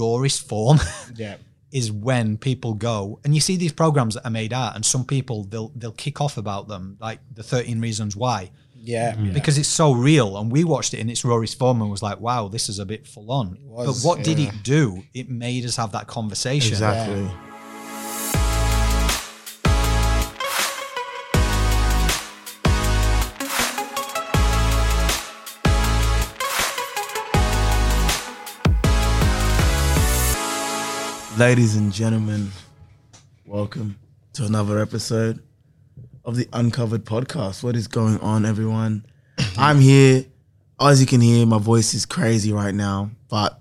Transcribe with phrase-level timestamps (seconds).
[0.00, 0.78] rawest form
[1.16, 1.36] Yeah.
[1.72, 5.04] is when people go and you see these programs that are made out and some
[5.04, 8.50] people they'll they'll kick off about them like the 13 reasons why.
[8.82, 9.12] Yeah.
[9.12, 9.34] Mm-hmm.
[9.34, 12.18] because it's so real and we watched it in its rawest form and was like
[12.18, 13.46] wow this is a bit full on.
[13.76, 15.02] But was, what did it do?
[15.14, 16.72] It made us have that conversation.
[16.72, 17.28] Exactly.
[31.40, 32.50] Ladies and gentlemen,
[33.46, 33.98] welcome
[34.34, 35.42] to another episode
[36.22, 37.62] of the Uncovered Podcast.
[37.62, 39.06] What is going on, everyone?
[39.56, 40.26] I'm here.
[40.78, 43.58] As you can hear, my voice is crazy right now, but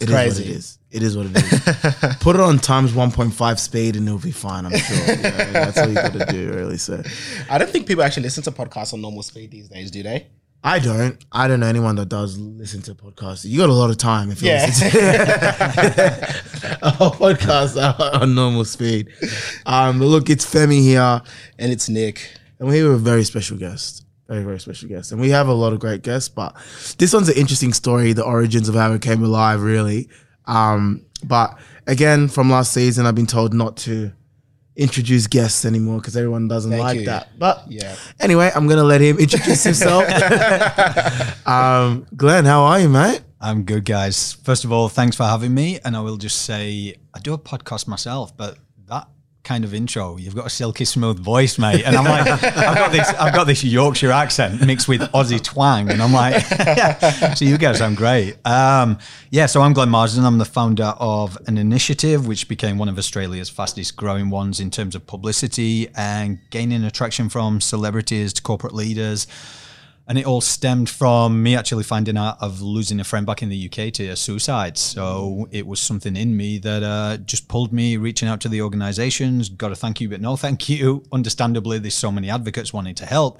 [0.00, 0.78] it is what it is.
[0.90, 2.16] It is what it is.
[2.20, 4.96] Put it on times 1.5 speed and it'll be fine, I'm sure.
[5.16, 6.78] That's all you gotta do, really.
[6.78, 7.02] So
[7.50, 10.28] I don't think people actually listen to podcasts on normal speed these days, do they?
[10.64, 11.24] I don't.
[11.30, 13.44] I don't know anyone that does listen to podcasts.
[13.44, 14.66] You got a lot of time if you Yeah.
[14.66, 14.98] listen to
[16.82, 19.08] a podcast on normal speed.
[19.66, 21.22] Um, but look, it's Femi here,
[21.58, 22.28] And it's Nick.
[22.58, 24.04] and we have a very special guest.
[24.28, 25.12] Very, very special guest.
[25.12, 26.54] And we have a lot of great guests, but
[26.98, 30.08] this one's an interesting story, the origins of how it came alive, really.
[30.46, 34.12] Um, but again, from last season, I've been told not to
[34.78, 37.06] introduce guests anymore because everyone doesn't Thank like you.
[37.06, 37.36] that.
[37.38, 37.94] But Yeah.
[38.20, 40.04] Anyway, I'm gonna let him introduce himself.
[41.46, 43.22] um, Glenn, how are you, mate?
[43.40, 46.92] i'm good guys first of all thanks for having me and i will just say
[47.14, 49.06] i do a podcast myself but that
[49.48, 50.18] kind of intro.
[50.18, 51.82] You've got a silky smooth voice mate.
[51.86, 55.88] And i'm like i've got this i've got this yorkshire accent mixed with aussie twang.
[55.88, 57.34] And i'm like yeah.
[57.34, 58.36] so you guys sound great.
[58.46, 58.98] Um
[59.30, 60.26] yeah so i'm glenn marsden.
[60.26, 64.70] I'm the founder of an initiative which became one of australia's fastest growing ones in
[64.70, 69.26] terms of publicity and gaining attraction from celebrities to corporate leaders
[70.08, 73.50] and it all stemmed from me actually finding out of losing a friend back in
[73.50, 74.78] the UK to a suicide.
[74.78, 78.62] So it was something in me that uh, just pulled me reaching out to the
[78.62, 79.50] organizations.
[79.50, 81.04] Got a thank you, but no thank you.
[81.12, 83.38] Understandably, there's so many advocates wanting to help.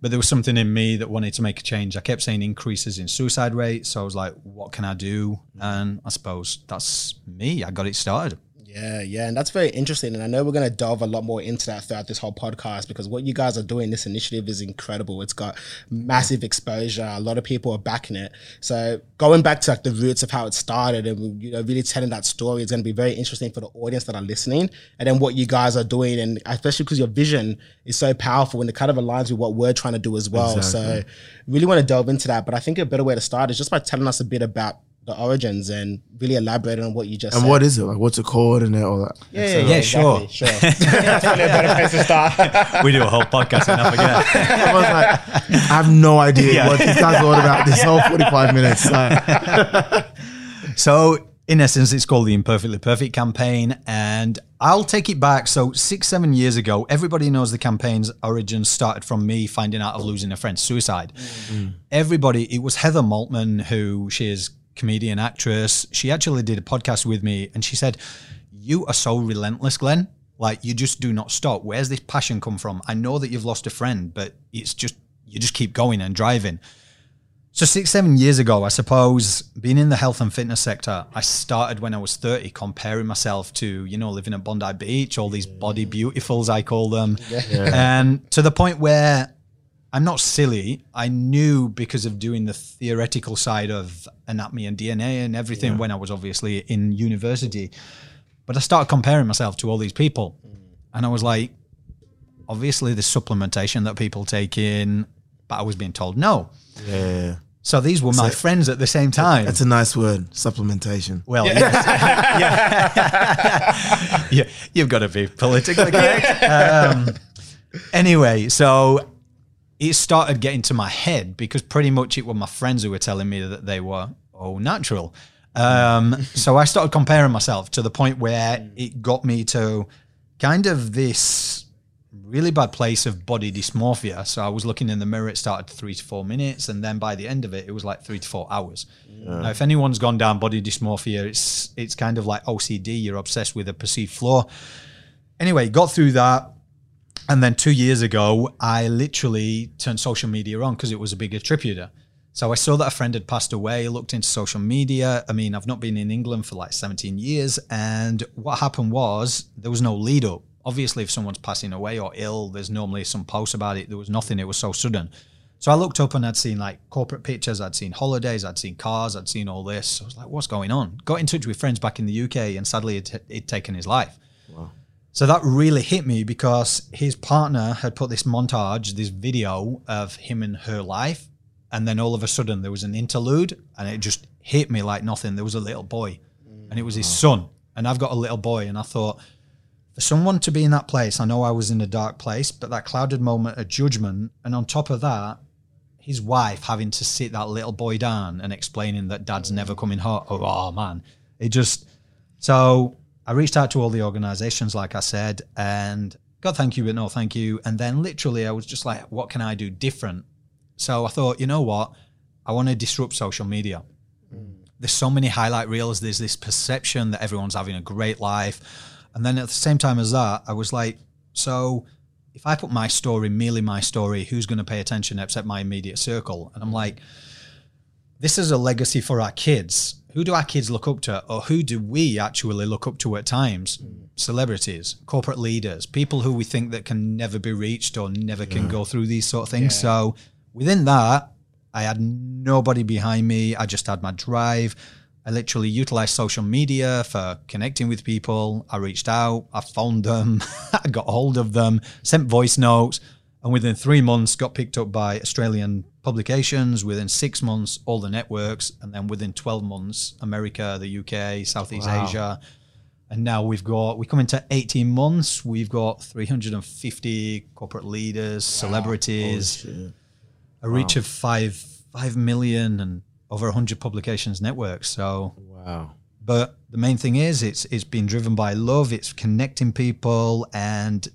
[0.00, 1.96] But there was something in me that wanted to make a change.
[1.96, 3.88] I kept saying increases in suicide rates.
[3.88, 5.40] So I was like, what can I do?
[5.58, 7.64] And I suppose that's me.
[7.64, 8.38] I got it started.
[8.68, 10.12] Yeah, yeah, and that's very interesting.
[10.12, 12.34] And I know we're going to delve a lot more into that throughout this whole
[12.34, 15.22] podcast because what you guys are doing, this initiative is incredible.
[15.22, 15.56] It's got
[15.88, 17.10] massive exposure.
[17.10, 18.30] A lot of people are backing it.
[18.60, 21.82] So going back to like the roots of how it started and you know really
[21.82, 24.68] telling that story is going to be very interesting for the audience that are listening.
[24.98, 27.56] And then what you guys are doing, and especially because your vision
[27.86, 30.28] is so powerful and it kind of aligns with what we're trying to do as
[30.28, 30.60] well.
[30.60, 31.02] So
[31.46, 32.44] really want to delve into that.
[32.44, 34.42] But I think a better way to start is just by telling us a bit
[34.42, 37.48] about the origins and really elaborate on what you just And said.
[37.48, 37.84] what is it?
[37.84, 39.18] Like, what's it called and all that?
[39.32, 40.48] Yeah, yeah, Yeah, exactly, Sure.
[40.60, 42.84] That's probably a better place to start.
[42.84, 44.10] we do a whole podcast and I forget.
[44.68, 46.68] I was like, I have no idea Yeah.
[46.68, 48.90] what these guys thought about this whole 45 minutes.
[48.90, 50.06] Like,
[50.76, 53.78] So, in essence, it's called the Imperfectly Perfect campaign.
[53.86, 55.48] And I'll take it back.
[55.48, 59.94] So, six, seven years ago, everybody knows the campaign's origins started from me finding out
[59.94, 61.12] of losing a friend's suicide.
[61.50, 61.74] Mm.
[61.90, 65.86] Everybody, it was Heather Maltman, who she is comedian, actress.
[65.92, 67.98] She actually did a podcast with me and she said,
[68.50, 70.08] You are so relentless, Glenn.
[70.38, 71.64] Like, you just do not stop.
[71.64, 72.80] Where's this passion come from?
[72.86, 74.94] I know that you've lost a friend, but it's just,
[75.26, 76.60] you just keep going and driving.
[77.50, 81.22] So six, seven years ago, I suppose, being in the health and fitness sector, I
[81.22, 85.28] started when I was 30, comparing myself to, you know, living at Bondi Beach, all
[85.28, 87.18] these body beautifuls, I call them.
[87.74, 89.34] And to the point where
[89.92, 90.82] I'm not silly.
[90.94, 95.90] I knew because of doing the theoretical side of anatomy and DNA and everything when
[95.90, 97.70] I was obviously in university.
[98.44, 100.36] But I started comparing myself to all these people.
[100.92, 101.50] And I was like,
[102.48, 105.06] obviously, the supplementation that people take in,
[105.48, 106.50] but I was being told no.
[106.86, 107.36] yeah.
[107.62, 109.44] So these were my friends at the same time.
[109.44, 111.22] That's a nice word, supplementation.
[111.26, 111.60] well, yes.
[112.40, 114.28] yeah.
[114.30, 116.26] yeah, you've got to be politically correct.
[116.48, 117.08] Um,
[117.92, 119.10] anyway, so
[119.78, 122.98] it started getting to my head because pretty much it were my friends who were
[122.98, 125.14] telling me that they were all natural.
[125.54, 129.86] Um, so I started comparing myself to the point where it got me to
[130.38, 131.66] kind of this
[132.24, 134.26] really bad place of body dysmorphia.
[134.26, 136.98] So I was looking in the mirror, it started three to four minutes, and then
[136.98, 138.86] by the end of it, it was like three to four hours.
[139.42, 143.02] Now, if anyone's gone down body dysmorphia, it's it's kind of like OCD.
[143.02, 144.44] You're obsessed with a perceived flaw.
[145.40, 146.50] Anyway, got through that.
[147.28, 151.16] And then two years ago, I literally turned social media on because it was a
[151.16, 151.90] big attributor.
[152.32, 155.24] So I saw that a friend had passed away, looked into social media.
[155.28, 157.58] I mean, I've not been in England for like 17 years.
[157.68, 160.42] And what happened was there was no lead up.
[160.64, 163.88] Obviously, if someone's passing away or ill, there's normally some posts about it.
[163.88, 165.10] There was nothing, it was so sudden.
[165.58, 168.76] So I looked up and I'd seen like corporate pictures, I'd seen holidays, I'd seen
[168.76, 170.00] cars, I'd seen all this.
[170.00, 170.98] I was like, what's going on?
[171.04, 173.86] Got in touch with friends back in the UK and sadly it he'd taken his
[173.86, 174.16] life.
[175.12, 180.16] So that really hit me because his partner had put this montage, this video of
[180.16, 181.26] him and her life.
[181.72, 184.82] And then all of a sudden there was an interlude and it just hit me
[184.82, 185.34] like nothing.
[185.34, 186.20] There was a little boy
[186.70, 187.20] and it was his mm.
[187.20, 187.48] son.
[187.76, 188.66] And I've got a little boy.
[188.66, 189.20] And I thought,
[189.94, 192.52] for someone to be in that place, I know I was in a dark place,
[192.52, 194.32] but that clouded moment of judgment.
[194.44, 195.38] And on top of that,
[195.98, 199.78] his wife having to sit that little boy down and explaining that dad's never mm.
[199.78, 200.24] coming home.
[200.28, 201.02] Oh, oh man.
[201.38, 201.88] It just,
[202.38, 202.96] so
[203.28, 206.94] I reached out to all the organizations, like I said, and God, thank you, but
[206.94, 207.60] no, thank you.
[207.62, 210.24] And then literally, I was just like, what can I do different?
[210.76, 211.92] So I thought, you know what?
[212.46, 213.82] I want to disrupt social media.
[214.34, 214.54] Mm.
[214.80, 216.00] There's so many highlight reels.
[216.00, 218.62] There's this perception that everyone's having a great life.
[219.14, 220.96] And then at the same time as that, I was like,
[221.34, 221.84] so
[222.32, 225.60] if I put my story, merely my story, who's going to pay attention except my
[225.60, 226.50] immediate circle?
[226.54, 226.80] And I'm mm.
[226.80, 227.00] like,
[228.20, 229.96] this is a legacy for our kids.
[230.18, 233.14] Who do our kids look up to, or who do we actually look up to
[233.14, 233.78] at times?
[233.78, 234.08] Mm.
[234.16, 238.66] Celebrities, corporate leaders, people who we think that can never be reached or never can
[238.66, 239.78] go through these sort of things.
[239.78, 240.16] So
[240.52, 241.30] within that,
[241.72, 243.54] I had nobody behind me.
[243.54, 244.74] I just had my drive.
[245.24, 248.66] I literally utilized social media for connecting with people.
[248.68, 250.42] I reached out, I phoned them,
[250.72, 252.98] I got hold of them, sent voice notes,
[253.48, 256.84] and within three months got picked up by Australian publications.
[256.84, 261.86] Within six months, all the networks, and then within 12 months, America, the UK, Southeast
[261.86, 262.04] Wow.
[262.06, 262.40] Asia.
[263.08, 269.56] And now we've got, we come into 18 months, we've got 350 corporate leaders, celebrities,
[269.62, 269.92] Shit.
[270.60, 271.54] a reach of five
[271.90, 275.92] five million and over 100 publications networks so Wow.
[276.22, 281.08] but the main thing is it's it's been driven by love it's connecting people and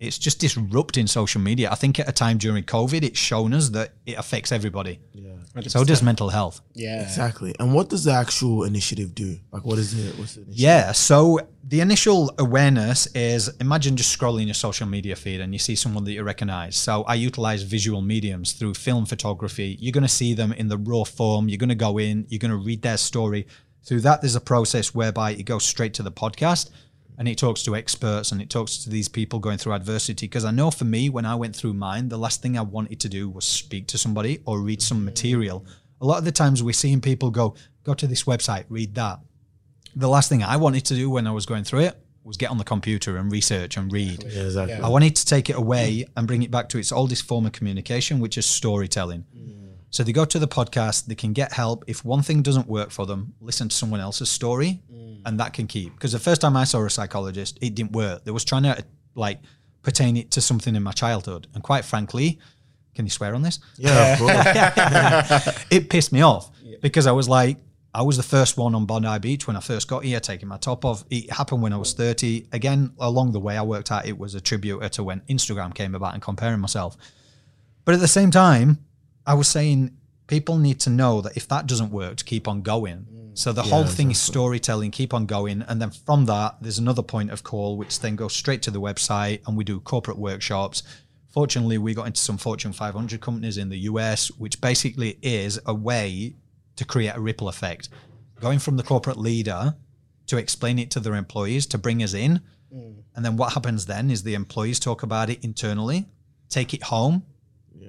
[0.00, 3.68] it's just disrupting social media i think at a time during covid it's shown us
[3.70, 5.32] that it affects everybody Yeah.
[5.66, 7.02] so does mental health Yeah.
[7.02, 7.52] Exactly.
[7.58, 9.30] And what does the actual initiative do?
[9.54, 10.16] Like, what is it?
[10.18, 10.60] What's the initiative?
[10.66, 10.92] Yeah.
[10.92, 11.40] So
[11.72, 16.04] the initial awareness is imagine just scrolling your social media feed and you see someone
[16.04, 16.76] that you recognize.
[16.76, 19.76] So I utilize visual mediums through film photography.
[19.80, 21.48] You're going to see them in the raw form.
[21.48, 23.42] You're going to go in, you're going to read their story.
[23.86, 26.70] Through that, there's a process whereby it goes straight to the podcast
[27.18, 30.26] and it talks to experts and it talks to these people going through adversity.
[30.26, 33.00] Because I know for me, when I went through mine, the last thing I wanted
[33.00, 35.66] to do was speak to somebody or read some material.
[36.00, 37.54] A lot of the times we're seeing people go,
[37.84, 39.18] go to this website, read that
[39.98, 42.50] the last thing I wanted to do when I was going through it was get
[42.50, 44.22] on the computer and research and read.
[44.22, 44.76] Yeah, exactly.
[44.76, 44.86] Yeah.
[44.86, 47.52] I wanted to take it away and bring it back to its oldest form of
[47.52, 49.24] communication, which is storytelling.
[49.36, 49.67] Mm.
[49.90, 51.84] So they go to the podcast, they can get help.
[51.86, 55.22] If one thing doesn't work for them, listen to someone else's story, mm.
[55.24, 55.94] and that can keep.
[55.94, 58.24] Because the first time I saw a psychologist, it didn't work.
[58.24, 59.40] They was trying to like
[59.82, 62.38] pertain it to something in my childhood, and quite frankly,
[62.94, 63.60] can you swear on this?
[63.76, 65.64] Yeah, of course.
[65.70, 66.50] it pissed me off
[66.82, 67.56] because I was like,
[67.94, 70.58] I was the first one on Bondi Beach when I first got here, taking my
[70.58, 71.04] top off.
[71.08, 72.48] It happened when I was 30.
[72.52, 75.94] Again, along the way, I worked out it was a tribute to when Instagram came
[75.94, 76.96] about and comparing myself.
[77.84, 78.84] But at the same time,
[79.28, 79.94] I was saying
[80.26, 83.06] people need to know that if that doesn't work, to keep on going.
[83.12, 83.38] Mm.
[83.38, 85.62] So the whole thing is storytelling, keep on going.
[85.68, 88.80] And then from that, there's another point of call, which then goes straight to the
[88.80, 90.82] website and we do corporate workshops.
[91.28, 95.74] Fortunately, we got into some Fortune 500 companies in the US, which basically is a
[95.74, 96.34] way
[96.76, 97.90] to create a ripple effect.
[98.40, 99.76] Going from the corporate leader
[100.26, 102.40] to explain it to their employees to bring us in.
[102.74, 103.02] Mm.
[103.14, 106.06] And then what happens then is the employees talk about it internally,
[106.48, 107.24] take it home.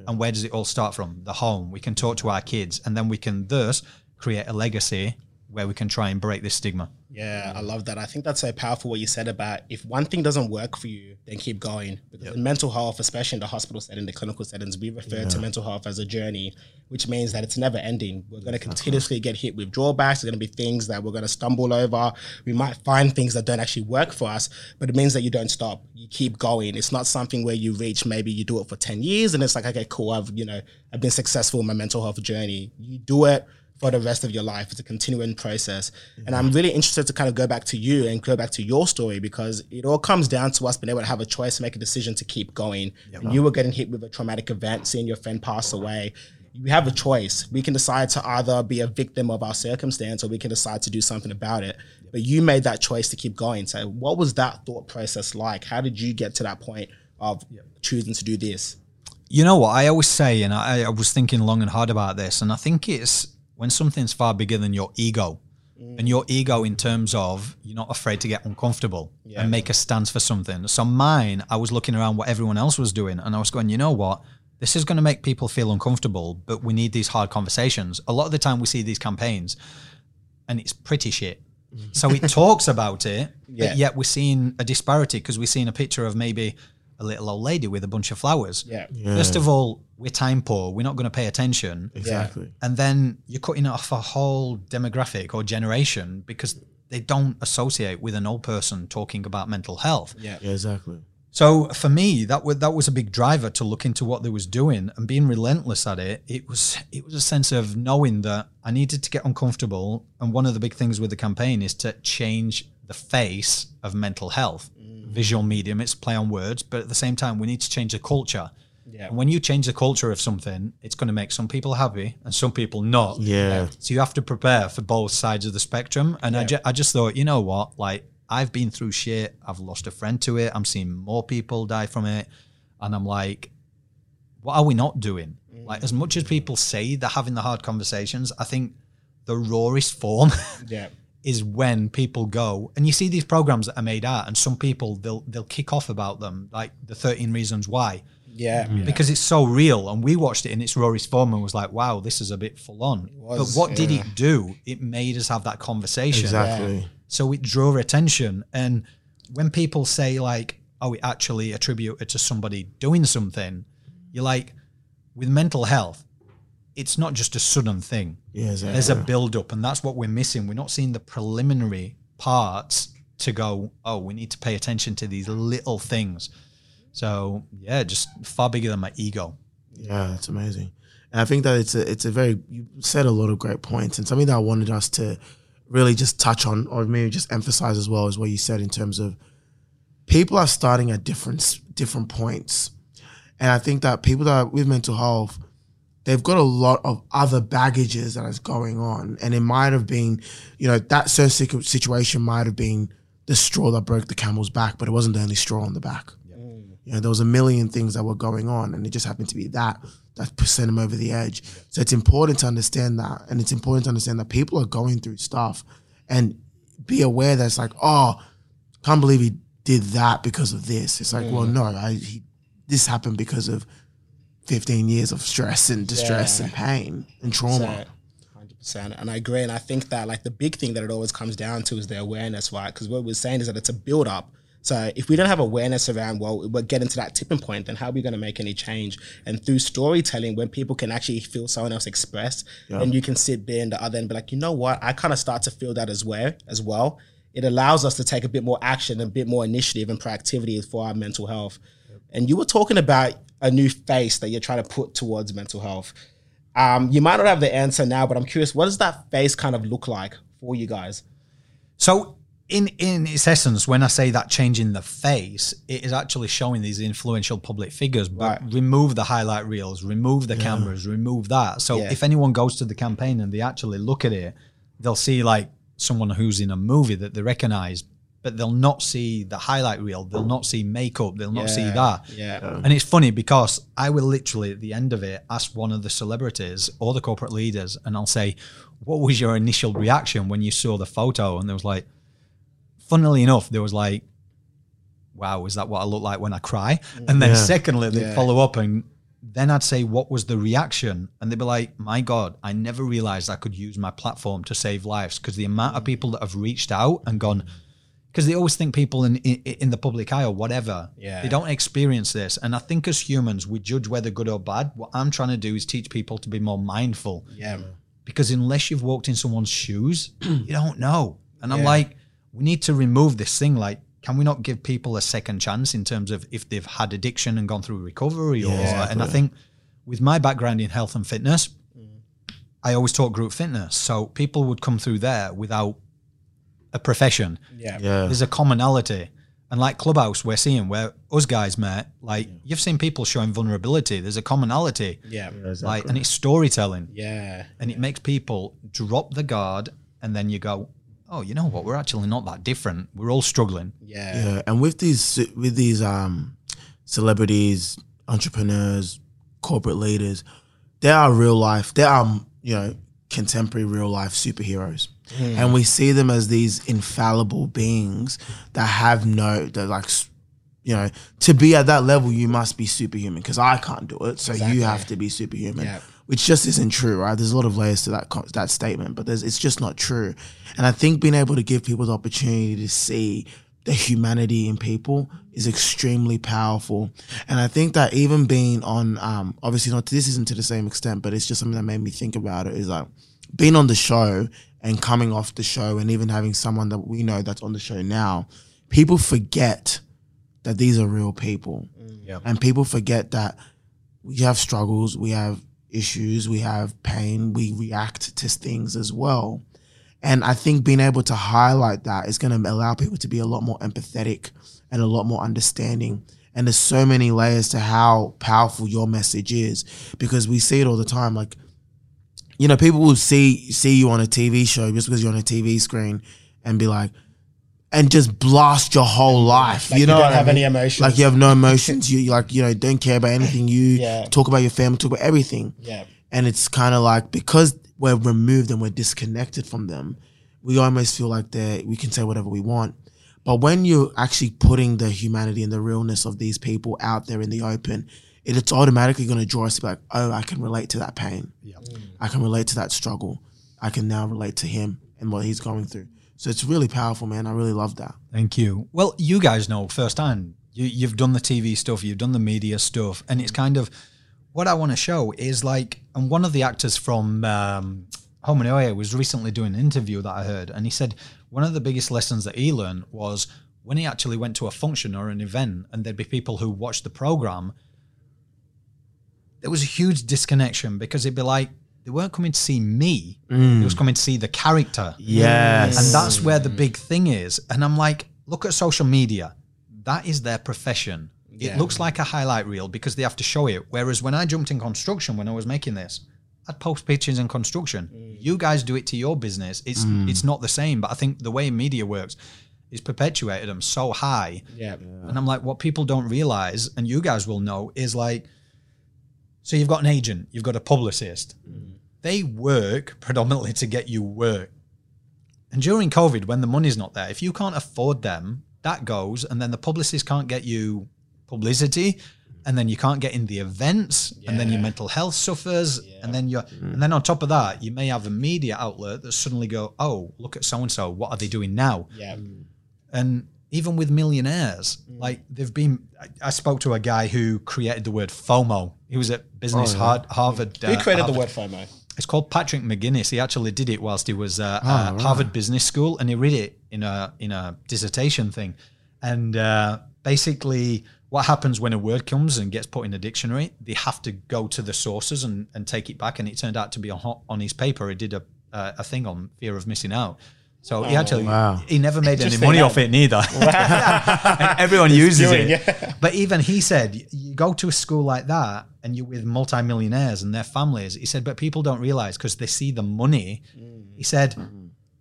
[0.08, 1.22] And where does it all start from?
[1.24, 1.72] The home.
[1.72, 3.81] We can talk to our kids and then we can thus
[4.17, 5.15] create a legacy
[5.48, 6.89] where we can try and break this stigma.
[7.11, 7.97] Yeah, I love that.
[7.97, 10.87] I think that's so powerful what you said about if one thing doesn't work for
[10.87, 11.99] you, then keep going.
[12.11, 15.39] Because in mental health, especially in the hospital setting, the clinical settings, we refer to
[15.39, 16.53] mental health as a journey,
[16.89, 18.25] which means that it's never ending.
[18.29, 20.21] We're going to continuously get hit with drawbacks.
[20.21, 22.11] There's going to be things that we're going to stumble over.
[22.45, 25.31] We might find things that don't actually work for us, but it means that you
[25.31, 25.81] don't stop.
[25.95, 26.75] You keep going.
[26.75, 29.55] It's not something where you reach, maybe you do it for 10 years and it's
[29.55, 30.11] like, okay, cool.
[30.11, 30.61] I've, you know,
[30.93, 32.71] I've been successful in my mental health journey.
[32.77, 33.47] You do it
[33.79, 34.71] for the rest of your life.
[34.71, 35.91] It's a continuing process.
[36.25, 36.55] And I'm mm-hmm.
[36.55, 39.19] really interested to kind of go back to you and go back to your story
[39.19, 41.79] because it all comes down to us being able to have a choice, make a
[41.79, 42.91] decision to keep going.
[43.13, 46.13] And you were getting hit with a traumatic event, seeing your friend pass away.
[46.62, 47.50] We have a choice.
[47.51, 50.81] We can decide to either be a victim of our circumstance or we can decide
[50.81, 51.77] to do something about it.
[52.12, 53.65] But you made that choice to keep going.
[53.67, 55.63] So what was that thought process like?
[55.63, 56.89] How did you get to that point
[57.21, 57.43] of
[57.81, 58.77] choosing to do this?
[59.29, 62.17] You know what I always say, and I, I was thinking long and hard about
[62.17, 63.27] this, and I think it's
[63.59, 65.39] when something's far bigger than your ego,
[65.97, 69.73] and your ego in terms of you're not afraid to get uncomfortable and make a
[69.73, 70.67] stance for something.
[70.67, 73.69] So mine, I was looking around what everyone else was doing, and I was going,
[73.69, 74.21] you know what?
[74.59, 78.01] this is going to make people feel uncomfortable, but we need these hard conversations.
[78.07, 79.55] A lot of the time we see these campaigns
[80.49, 81.41] and it's pretty shit.
[81.73, 81.89] Mm-hmm.
[81.93, 83.69] So it talks about it, Yeah.
[83.69, 86.55] but yet we're seeing a disparity because we're seeing a picture of maybe
[86.99, 88.65] a little old lady with a bunch of flowers.
[88.67, 88.87] Yeah.
[89.03, 90.71] First of all, we're time poor.
[90.71, 91.91] We're not going to pay attention.
[91.95, 92.51] Exactly.
[92.61, 98.15] And then you're cutting off a whole demographic or generation because they don't associate with
[98.15, 100.15] an old person talking about mental health.
[100.17, 100.37] Yeah.
[100.41, 100.99] Yeah, exactly.
[101.31, 104.29] So for me, that was that was a big driver to look into what they
[104.29, 106.23] was doing and being relentless at it.
[106.27, 110.05] It was it was a sense of knowing that I needed to get uncomfortable.
[110.19, 113.93] And one of the big things with the campaign is to change the face of
[113.93, 114.69] mental health.
[114.77, 115.05] Mm.
[115.05, 117.93] Visual medium, it's play on words, but at the same time, we need to change
[117.93, 118.50] the culture.
[118.91, 119.05] Yeah.
[119.08, 122.15] And when you change the culture of something, it's going to make some people happy
[122.25, 123.22] and some people not.
[123.22, 123.67] Yeah.
[123.77, 126.17] So you have to prepare for both sides of the spectrum.
[126.24, 127.77] And I, ju- I just thought, you know what?
[127.77, 129.36] Like, I've been through shit.
[129.48, 130.51] I've lost a friend to it.
[130.55, 132.27] I'm seeing more people die from it.
[132.81, 133.51] And I'm like,
[134.41, 135.38] what are we not doing?
[135.55, 135.67] Mm.
[135.67, 138.74] Like, as much as people say they're having the hard conversations, I think
[139.25, 140.31] the rawest form
[140.67, 140.88] Yeah.
[141.23, 144.55] is when people go and you see these programs that are made out and some
[144.55, 148.03] people they'll they'll kick off about them like the 13 reasons why.
[148.25, 148.67] Yeah.
[148.67, 148.85] Mm-hmm.
[148.85, 151.73] because it's so real and we watched it in its rawest form and was like
[151.73, 153.09] wow this is a bit full on.
[153.13, 154.55] Was, but what did it do?
[154.65, 156.23] It made us have that conversation.
[156.23, 156.88] Exactly.
[157.07, 158.83] so it drew attention and
[159.33, 163.65] when people say like oh it actually attributed to somebody doing something
[164.13, 164.53] you're like
[165.15, 166.05] with mental health
[166.81, 168.74] it's not just a sudden thing Yeah, exactly.
[168.74, 172.75] there's a build up and that's what we're missing we're not seeing the preliminary parts
[173.19, 176.29] to go oh we need to pay attention to these little things
[176.91, 179.25] so yeah just far bigger than my ego
[179.89, 180.71] Yeah, that's amazing.
[181.12, 183.62] And I think that it's a it's a very you said a lot of great
[183.62, 185.05] points and something that I wanted us to
[185.77, 188.69] really just touch on or maybe just emphasize as well is what you said in
[188.69, 189.15] terms of
[190.05, 191.41] people are starting at different
[191.74, 192.71] different points.
[193.39, 195.33] And I think that people that are with mental health,
[196.09, 199.15] they've got a lot of other baggages that is going on.
[199.21, 200.19] And it might have been,
[200.57, 202.91] you know, that certain situation might have been
[203.27, 205.79] the straw that broke the camel's back, but it wasn't the only straw on the
[205.79, 206.11] back.
[206.35, 206.77] Mm.
[206.83, 209.29] You know, there was a million things that were going on, and it just happened
[209.29, 209.79] to be that
[210.15, 211.43] that sent him over the edge.
[211.69, 215.01] So it's important to understand that, and it's important to understand that people are going
[215.01, 215.63] through stuff,
[216.09, 216.41] and
[216.87, 218.19] be aware that it's like, oh,
[218.83, 221.01] can't believe he did that because of this.
[221.01, 221.33] It's like, mm.
[221.33, 222.23] well, no, I, he,
[222.67, 223.67] this happened because of
[224.49, 226.45] 15 years of stress and distress Yeah.
[226.45, 227.85] and pain and trauma.
[228.35, 229.43] Hundred percent, and I agree.
[229.43, 231.87] And I think that like the big thing that it always comes down to is
[231.87, 232.73] the awareness, right?
[232.73, 234.31] Because what we're saying is that it's a build up.
[234.61, 237.77] So if we don't have awareness around, well, we're getting to that tipping point, then
[237.77, 238.97] how are we going to make any change?
[239.25, 243.47] And through storytelling, when people can actually feel someone else express, and you can sit
[243.47, 244.77] there in the other end and be like, you know what?
[244.83, 246.33] I kind of start to feel that as well.
[246.47, 246.97] As well,
[247.33, 250.63] it allows us to take a bit more action, a bit more initiative and proactivity
[250.63, 251.57] for our mental health.
[252.11, 255.61] And you were talking about a new face that you're trying to put towards mental
[255.61, 255.93] health.
[256.55, 259.35] Um, you might not have the answer now, but I'm curious, what does that face
[259.35, 261.03] kind of look like for you guys?
[261.77, 262.17] So
[262.49, 266.27] in in its essence, when I say that change in the face, it is actually
[266.27, 268.09] showing these influential public figures.
[268.09, 268.53] But Right.
[268.53, 271.61] remove the highlight reels, remove the cameras, remove that.
[271.61, 271.91] So Yeah.
[271.91, 274.33] if anyone goes to the campaign and they actually look at it,
[274.79, 277.83] they'll see like someone who's in a movie that they recognize,
[278.21, 280.03] but they'll not see the highlight reel.
[280.03, 281.15] They'll not see makeup.
[281.15, 282.09] They'll not see that.
[282.09, 282.59] yeah.
[282.63, 285.83] And it's funny because I will literally at the end of it ask one of
[285.83, 288.35] the celebrities or the corporate leaders, and I'll say,
[288.79, 291.85] "What was your initial reaction when you saw the photo?" And there was like,
[292.77, 294.03] funnily enough, there was like,
[295.13, 297.35] "Wow, is that what I look like when I cry?" And then Yeah.
[297.35, 298.15] secondly, they'd Yeah.
[298.15, 298.83] follow up and.
[299.21, 301.09] Then I'd say, what was the reaction?
[301.19, 304.55] And they'd be like, my God, I never realized I could use my platform to
[304.55, 305.88] save lives because the amount of mm.
[305.88, 307.43] people that have reached out and gone,
[308.11, 311.21] because they always think people in, in in the public eye or whatever, Yeah.
[311.21, 312.37] they don't experience this.
[312.43, 314.71] And I think as humans, we judge whether good or bad.
[314.75, 317.59] What I'm trying to do is teach people to be more mindful Yeah.
[318.05, 321.17] because unless you've walked in someone's shoes, you don't know.
[321.41, 321.95] And I'm like,
[322.33, 323.55] we need to remove this thing.
[323.55, 326.93] Like, can we not give people a second chance in terms of if they've had
[326.93, 328.43] addiction and gone through recovery?
[328.43, 328.51] Or
[328.91, 329.33] and I think
[329.85, 331.49] with my background in health and fitness,
[332.61, 335.77] I always taught group fitness, so people would come through there without
[336.73, 337.77] a profession Yeah.
[337.81, 338.05] Yeah.
[338.05, 339.09] there's a commonality.
[339.51, 343.99] And like Clubhouse, we're seeing where us guys met, like you've seen people showing vulnerability.
[343.99, 344.99] There's a commonality.
[345.03, 345.31] Yeah.
[345.63, 346.89] Like, and it's storytelling.
[346.93, 347.45] Yeah.
[347.59, 349.69] And it makes people drop the guard
[350.03, 350.69] and then you go,
[351.11, 351.65] Oh, you know what?
[351.65, 352.89] We're actually not that different.
[352.93, 353.73] We're all struggling.
[353.81, 354.25] Yeah.
[354.35, 356.38] Yeah, and with these with these um
[356.85, 358.99] celebrities, entrepreneurs,
[359.41, 360.23] corporate leaders,
[360.81, 361.73] they are real life.
[361.73, 362.75] They are you know
[363.09, 368.17] contemporary real life superheroes, and we see them as these infallible beings
[368.53, 369.85] that have no that like
[370.63, 370.89] you know,
[371.21, 374.19] to be at that level, you must be superhuman because I can't do it.
[374.19, 374.57] So Exactly.
[374.57, 375.79] you have to be superhuman, Yeah.
[376.05, 377.17] which just isn't true, right?
[377.17, 380.13] There's a lot of layers to that that statement, but there's, it's just not true.
[380.57, 383.25] And I think being able to give people the opportunity to see
[383.63, 386.91] the humanity in people is extremely powerful.
[387.27, 390.67] And I think that even being on, um, obviously not this isn't to the same
[390.67, 392.53] extent, but it's just something that made me think about it.
[392.53, 392.87] Is like
[393.35, 394.27] being on the show
[394.61, 397.59] and coming off the show, and even having someone that we know that's on the
[397.59, 398.27] show now,
[398.69, 399.79] people forget
[400.43, 401.99] that these are real people, mm.
[402.05, 402.19] Yeah.
[402.25, 403.37] and people forget that
[404.03, 405.39] we have struggles, we have
[405.69, 409.43] issues, we have pain, we react to things as well.
[410.01, 413.19] And I think being able to highlight that is going to allow people to be
[413.19, 414.31] a lot more empathetic
[414.71, 416.05] and a lot more understanding.
[416.33, 419.65] And there's so many layers to how powerful your message is
[419.97, 421.15] because we see it all the time.
[421.15, 421.35] Like,
[422.39, 425.19] you know, people will see see you on a TV show just because you're on
[425.19, 426.01] a TV screen
[426.43, 426.89] and be like,
[427.72, 429.69] and just blast your whole life.
[429.69, 430.81] Like you know, you don't what I have any emotions.
[430.81, 431.91] Like you have no emotions.
[431.91, 433.48] You you like you know don't care about anything.
[433.48, 434.05] You Yeah.
[434.05, 435.53] talk about your family, talk about everything.
[435.60, 435.84] yeah.
[436.12, 439.98] And it's kind of like because we're removed and we're disconnected from them,
[440.41, 442.74] we almost feel like that we can say whatever we want.
[443.25, 447.22] But when you're actually putting the humanity and the realness of these people out there
[447.22, 447.88] in the open,
[448.29, 450.79] it, it's automatically going to draw us to be like, oh, I can relate to
[450.79, 451.31] that pain.
[452.00, 453.21] I can relate to that struggle.
[453.62, 455.88] I can now relate to him and what he's going through.
[456.15, 457.27] So it's really powerful, man.
[457.27, 457.95] I really love that.
[458.12, 458.67] Thank you.
[458.74, 460.36] Well, you guys know firsthand.
[460.53, 463.69] You, you've done the TV stuff, you've done the media stuff, and it's kind of
[464.33, 467.88] what I want to show is like, and one of the actors from um,
[468.24, 470.95] Home and Away was recently doing an interview that I heard, and he said
[471.29, 473.27] one of the biggest lessons that he learned was
[473.63, 476.50] when he actually went to a function or an event, and there'd be people who
[476.50, 477.53] watched the program.
[479.41, 481.50] There was a huge disconnection because it'd be like
[481.86, 483.77] they weren't coming to see me; they was mm.
[483.77, 484.96] coming to see the character.
[484.98, 485.77] Yes.
[485.77, 487.39] And that's where the big thing is.
[487.50, 489.36] And I'm like, look at social media.
[489.84, 491.10] That is their profession.
[491.31, 491.53] Yeah.
[491.53, 493.63] It looks like a highlight reel because they have to show it.
[493.69, 496.01] Whereas when I jumped in construction, when I was making this,
[496.48, 497.89] I'd post pictures in construction.
[497.93, 498.17] Mm.
[498.19, 499.63] You guys do it to your business.
[499.65, 500.10] It's mm.
[500.10, 500.81] it's not the same.
[500.81, 502.17] But I think the way media works
[502.72, 504.43] is perpetuated them so high.
[504.55, 504.74] Yeah.
[504.74, 508.25] And I'm like, what people don't realize, and you guys will know, is like,
[509.43, 511.36] so you've got an agent, you've got a publicist.
[512.02, 514.52] They work predominantly to get you work.
[515.52, 519.23] And during COVID, when the money's not there, if you can't afford them, that goes,
[519.23, 520.88] and then the publicist can't get you
[521.28, 521.99] publicity,
[522.45, 526.13] and then you can't get in the events, and then your mental health suffers, and
[526.13, 526.73] then you're, mm.
[526.73, 529.73] and then on top of that, you may have a media outlet that suddenly go,
[529.80, 531.88] oh, look at so and so, what are they doing now?
[531.95, 532.15] Yeah.
[532.15, 532.43] Mm.
[532.93, 537.83] and even with millionaires like they've been I, I spoke to a guy who created
[537.83, 538.73] the word fomo.
[538.89, 541.67] He was at business Har- harvard Who uh, created the word FOMO?
[541.97, 545.63] it's called patrick mcginnis he actually did it whilst he was uh, at harvard business
[545.63, 548.53] school and he read it in a in a dissertation thing.
[549.01, 553.51] And uh, basically what happens when a word comes and gets put in a dictionary
[553.62, 556.57] they have to go to the sources and, and take it back and it turned
[556.57, 557.89] out to be on, on his paper.
[557.89, 558.21] He did a,
[558.53, 560.19] a thing on fear of missing out
[560.62, 561.56] so he actually wow.
[561.67, 563.22] he never made any money off it neither.
[563.39, 565.62] And everyone uses doing, it.
[565.65, 565.93] yeah.
[566.02, 570.22] But even he said, you go to a school like that and you're with multimillionaires
[570.22, 570.95] and their families.
[570.95, 573.43] He said, but people don't realize because they see the money.
[573.95, 574.36] He said,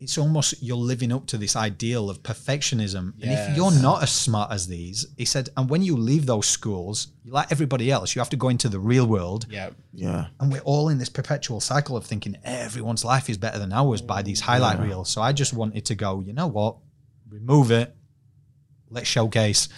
[0.00, 3.14] it's almost you're living up to this ideal of perfectionism.
[3.20, 6.46] And if you're not as smart as these, he said, and when you leave those
[6.46, 9.46] schools, like everybody else, you have to go into the real world.
[9.50, 9.70] Yeah.
[9.92, 10.26] Yeah.
[10.38, 14.00] And we're all in this perpetual cycle of thinking everyone's life is better than ours
[14.00, 15.08] by these highlight reels.
[15.11, 16.76] So I just wanted to go, you know what?
[17.28, 17.94] Remove it.
[18.90, 19.68] Let's showcase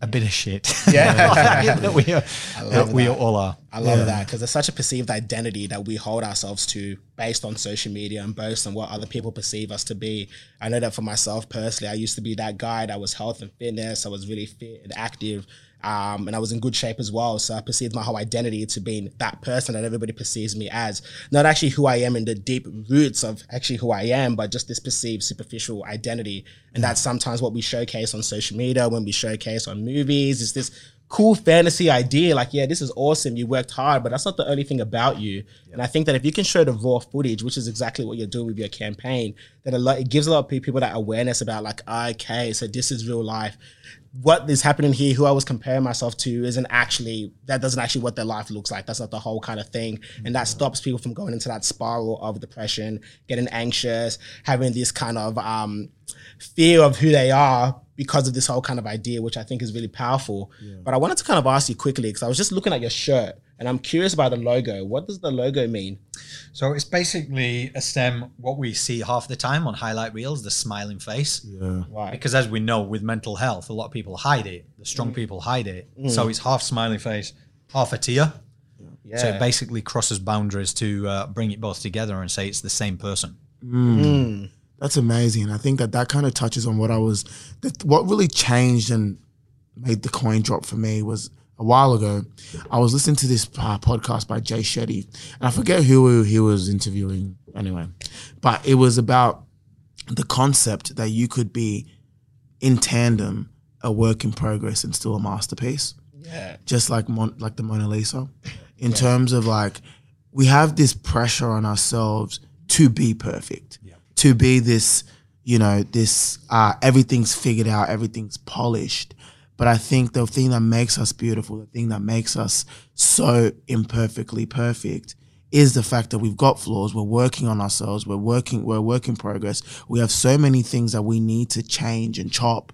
[0.00, 0.72] a bit of shit.
[0.90, 1.74] Yeah.
[1.74, 2.22] that we, are,
[2.70, 3.56] that we all are.
[3.76, 7.44] I love that because it's such a perceived identity that we hold ourselves to based
[7.44, 10.30] on social media and based on what other people perceive us to be.
[10.62, 13.42] I know that for myself personally, I used to be that guy that was health
[13.42, 14.06] and fitness.
[14.06, 15.46] I was really fit and active.
[15.84, 17.38] Um, and I was in good shape as well.
[17.38, 21.02] So I perceived my whole identity to being that person that everybody perceives me as.
[21.30, 24.50] Not actually who I am in the deep roots of actually who I am, but
[24.50, 26.46] just this perceived superficial identity.
[26.74, 30.54] And that's sometimes what we showcase on social media, when we showcase on movies, is
[30.54, 30.70] this
[31.08, 34.48] cool fantasy idea like yeah this is awesome you worked hard but that's not the
[34.48, 35.44] only thing about you.
[35.72, 38.18] And i think that if you can show the raw footage which is exactly what
[38.18, 40.96] you're doing with your campaign that a lot it gives a lot of people that
[40.96, 43.56] awareness about like okay so this is real life.
[44.22, 48.00] What is happening here who i was comparing myself to isn't actually that doesn't actually
[48.00, 48.86] what their life looks like.
[48.86, 50.00] That's not the whole kind of thing.
[50.24, 54.90] And that stops people from going into that spiral of depression getting anxious having this
[54.90, 55.90] kind of um
[56.38, 59.62] fear of who they are because of this whole kind of idea, which I think
[59.62, 60.50] is really powerful.
[60.84, 62.80] But I wanted to kind of ask you quickly because I was just looking at
[62.80, 64.84] your shirt And I'm curious about the logo.
[64.84, 65.98] What does the logo mean?
[66.52, 70.50] So it's basically a stem, what we see half the time on highlight reels, the
[70.50, 71.44] smiling face.
[71.44, 71.84] Yeah.
[71.90, 72.10] Right.
[72.10, 74.66] Because as we know, with mental health, a lot of people hide it.
[74.78, 75.14] The strong mm.
[75.14, 75.90] people hide it.
[75.98, 76.10] Mm.
[76.10, 77.32] So it's half smiling face,
[77.72, 78.32] half a tear.
[79.04, 79.18] Yeah.
[79.18, 82.70] So it basically crosses boundaries to uh, bring it both together and say it's the
[82.70, 83.38] same person.
[83.64, 84.50] Mm.
[84.78, 85.50] That's amazing.
[85.50, 87.24] I think that that kind of touches on what I was,
[87.62, 89.18] that what really changed and
[89.76, 92.22] made the coin drop for me was a while ago.
[92.70, 96.38] I was listening to this uh, podcast by Jay Shetty, and I forget who he
[96.38, 97.88] was interviewing anyway,
[98.40, 99.44] but it was about
[100.08, 101.86] the concept that you could be
[102.60, 103.50] in tandem
[103.82, 105.94] a work in progress and still a masterpiece
[106.26, 106.56] yeah.
[106.66, 108.28] just like Mon- like the Mona Lisa,
[108.78, 109.80] in terms of like
[110.32, 113.78] we have this pressure on ourselves to be perfect,
[114.16, 115.04] to be this,
[115.44, 119.14] you know, this uh, everything's figured out, everything's polished.
[119.56, 123.52] But I think the thing that makes us beautiful, the thing that makes us so
[123.68, 125.14] imperfectly perfect,
[125.52, 126.94] is the fact that we've got flaws.
[126.94, 128.06] We're working on ourselves.
[128.06, 128.64] We're working.
[128.64, 129.62] We're a work in progress.
[129.88, 132.72] We have so many things that we need to change and chop.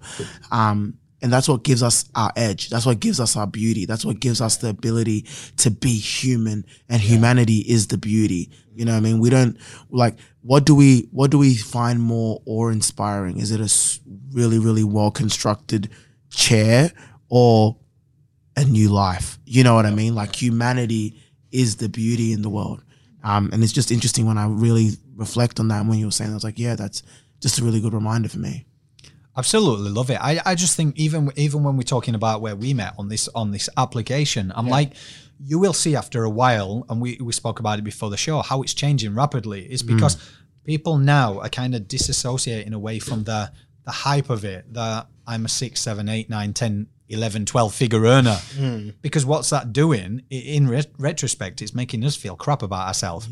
[0.51, 2.69] Um, and that's what gives us our edge.
[2.69, 3.85] That's what gives us our beauty.
[3.85, 5.25] That's what gives us the ability
[5.57, 6.65] to be human.
[6.89, 8.51] And humanity is the beauty.
[8.75, 9.19] You know what I mean?
[9.19, 9.57] We don't
[9.89, 13.39] like, what do we, what do we find more awe inspiring?
[13.39, 15.89] Is it a really, really well constructed
[16.29, 16.91] chair
[17.29, 17.77] or
[18.57, 19.39] a new life?
[19.45, 20.15] You know what I mean?
[20.15, 21.21] Like humanity
[21.53, 22.83] is the beauty in the world.
[23.23, 25.79] Um, and it's just interesting when I really reflect on that.
[25.79, 27.01] And when you were saying, I was like, yeah, that's
[27.39, 28.65] just a really good reminder for me.
[29.35, 30.19] Absolutely love it.
[30.21, 33.27] I, I just think even even when we're talking about where we met on this
[33.29, 34.93] on this application, I'm like,
[35.39, 38.41] you will see after a while, and we, we spoke about it before the show,
[38.41, 39.65] how it's changing rapidly.
[39.71, 39.95] Is hmm.
[39.95, 40.17] because
[40.65, 43.51] people now are kind of disassociating away from the
[43.85, 48.03] the hype of it, the I'm a six, seven, eight, nine, 10, 11, 12 figure
[48.05, 48.37] earner.
[49.01, 50.23] Because what's that doing?
[50.29, 53.27] In re- retrospect, it's making us feel crap about ourselves.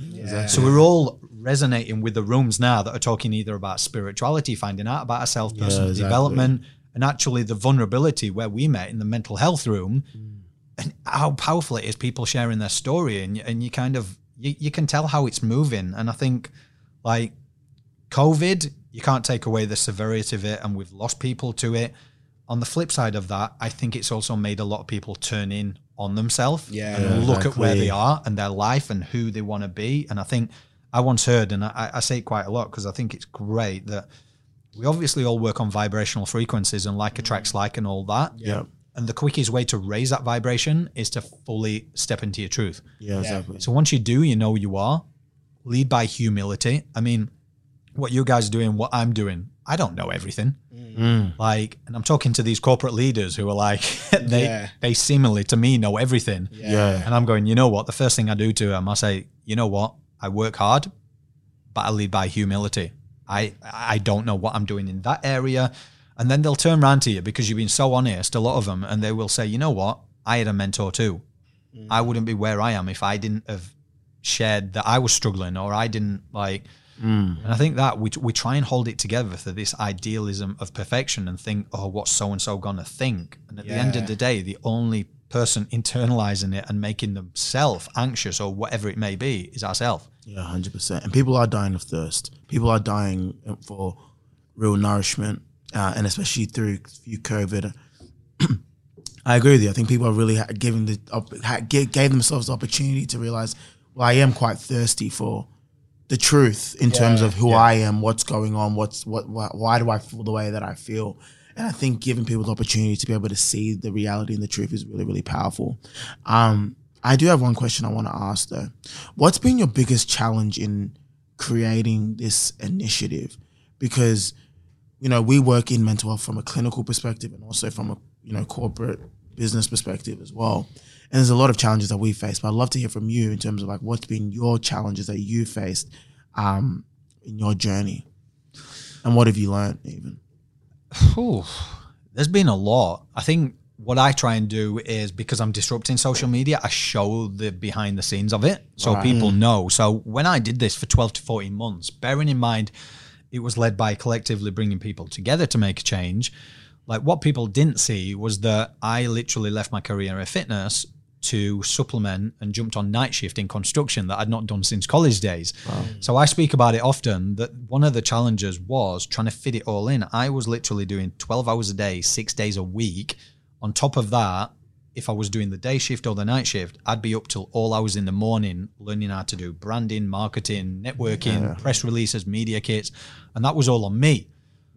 [0.48, 4.88] So we're all resonating with the rooms now that are talking either about spirituality, finding
[4.88, 6.04] out about ourselves, personal exactly.
[6.10, 6.62] development,
[6.94, 10.40] and actually the vulnerability where we met in the mental health room mm.
[10.78, 14.18] and how powerful it is people sharing their story and, you- and you kind of
[14.38, 16.50] you, you can tell how it's moving and i think
[17.04, 17.32] like
[18.10, 21.94] covid you can't take away the severity of it and we've lost people to it
[22.52, 25.14] on the flip side of that i think it's also made a lot of people
[25.16, 26.98] turn in on themselves Yeah.
[26.98, 30.06] and look at where they are and their life and who they want to be
[30.10, 30.52] and i think
[30.92, 33.26] i once heard and i, I say it quite a lot because i think it's
[33.26, 34.06] great that
[34.78, 37.56] we obviously all work on vibrational frequencies and like attracts mm.
[37.56, 38.64] like and all that Yeah.
[38.96, 42.82] and the quickest way to raise that vibration is to fully step into your truth.
[43.00, 43.60] Yeah, exactly.
[43.60, 45.04] So once you do, you know who you are.
[45.64, 46.84] Lead by humility.
[46.96, 47.30] I mean,
[47.96, 50.56] what you guys are doing, what I'm doing, I don't know everything.
[50.74, 51.38] Mm.
[51.38, 54.70] Like, and I'm talking to these corporate leaders who are like, they Yeah.
[54.80, 56.50] they seemingly to me know everything.
[56.52, 57.02] Yeah.
[57.06, 57.86] And I'm going, you know what?
[57.86, 59.94] The first thing I do to them, I say, you know what?
[60.20, 60.92] I work hard,
[61.74, 62.92] but I lead by humility.
[63.28, 65.72] I I don't know what I'm doing in that area.
[66.18, 68.66] And then they'll turn around to you because you've been so honest, a lot of
[68.66, 70.00] them, and they will say, you know what?
[70.26, 71.22] I had a mentor too.
[71.90, 72.06] I mm.
[72.06, 73.74] wouldn't be where I am if I didn't have
[74.22, 76.64] shared that I was struggling or I didn't like.
[77.44, 80.74] And I think that we, we try and hold it together for this idealism of
[80.74, 83.38] perfection and think, oh, what's so and so gonna think?
[83.50, 87.88] And at the end of the day, the only person internalizing it and making themselves
[87.96, 90.08] anxious or whatever it may be is ourselves.
[90.26, 91.04] Yeah, hundred percent.
[91.04, 92.32] And people are dying of thirst.
[92.48, 93.98] People are dying for
[94.56, 95.42] real nourishment,
[95.74, 97.74] uh, and especially through through COVID.
[99.26, 99.70] I agree with you.
[99.70, 103.06] I think people are really ha- giving the op- ha- gave, gave themselves the opportunity
[103.08, 103.56] to realize,
[103.94, 105.48] well, I am quite thirsty for
[106.12, 109.80] the truth in terms of who I am, what's going on, what's what, why, why
[109.80, 111.18] do I feel the way that I feel.
[111.56, 114.44] And I think giving people the opportunity to be able to see the reality and
[114.44, 115.80] the truth is really, really powerful.
[116.26, 118.68] Um, I do have one question I want to ask though.
[119.16, 120.98] What's been your biggest challenge in
[121.38, 123.38] creating this initiative?
[123.80, 124.34] Because,
[125.00, 127.98] you know, we work in mental health from a clinical perspective and also from a,
[128.22, 129.00] you know, corporate
[129.36, 130.68] business perspective as well.
[131.12, 133.10] And there's a lot of challenges that we face, but I'd love to hear from
[133.10, 135.90] you in terms of like what's been your challenges that you faced
[136.36, 136.86] um,
[137.24, 138.08] in your journey.
[139.04, 140.20] And what have you learned even?
[141.14, 141.44] Whew.
[142.14, 143.06] There's been a lot.
[143.14, 147.28] I think what I try and do is because I'm disrupting social media, I show
[147.28, 149.68] the behind the scenes of it so people know.
[149.68, 152.72] So when I did this for 12 to 14 months, bearing in mind
[153.32, 156.32] it was led by collectively bringing people together to make a change,
[156.86, 160.86] like what people didn't see was that I literally left my career in fitness
[161.22, 165.20] to supplement and jumped on night shift in construction that I'd not done since college
[165.20, 165.54] days.
[166.00, 169.56] So I speak about it often that one of the challenges was trying to fit
[169.56, 170.06] it all in.
[170.12, 173.16] I was literally doing 12 hours a day, six days a week.
[173.62, 174.52] On top of that,
[174.94, 177.50] if I was doing the day shift or the night shift, I'd be up till
[177.54, 182.60] all hours in the morning learning how to do branding, marketing, networking, press releases, media
[182.60, 182.92] kits,
[183.36, 184.28] and that was all on me.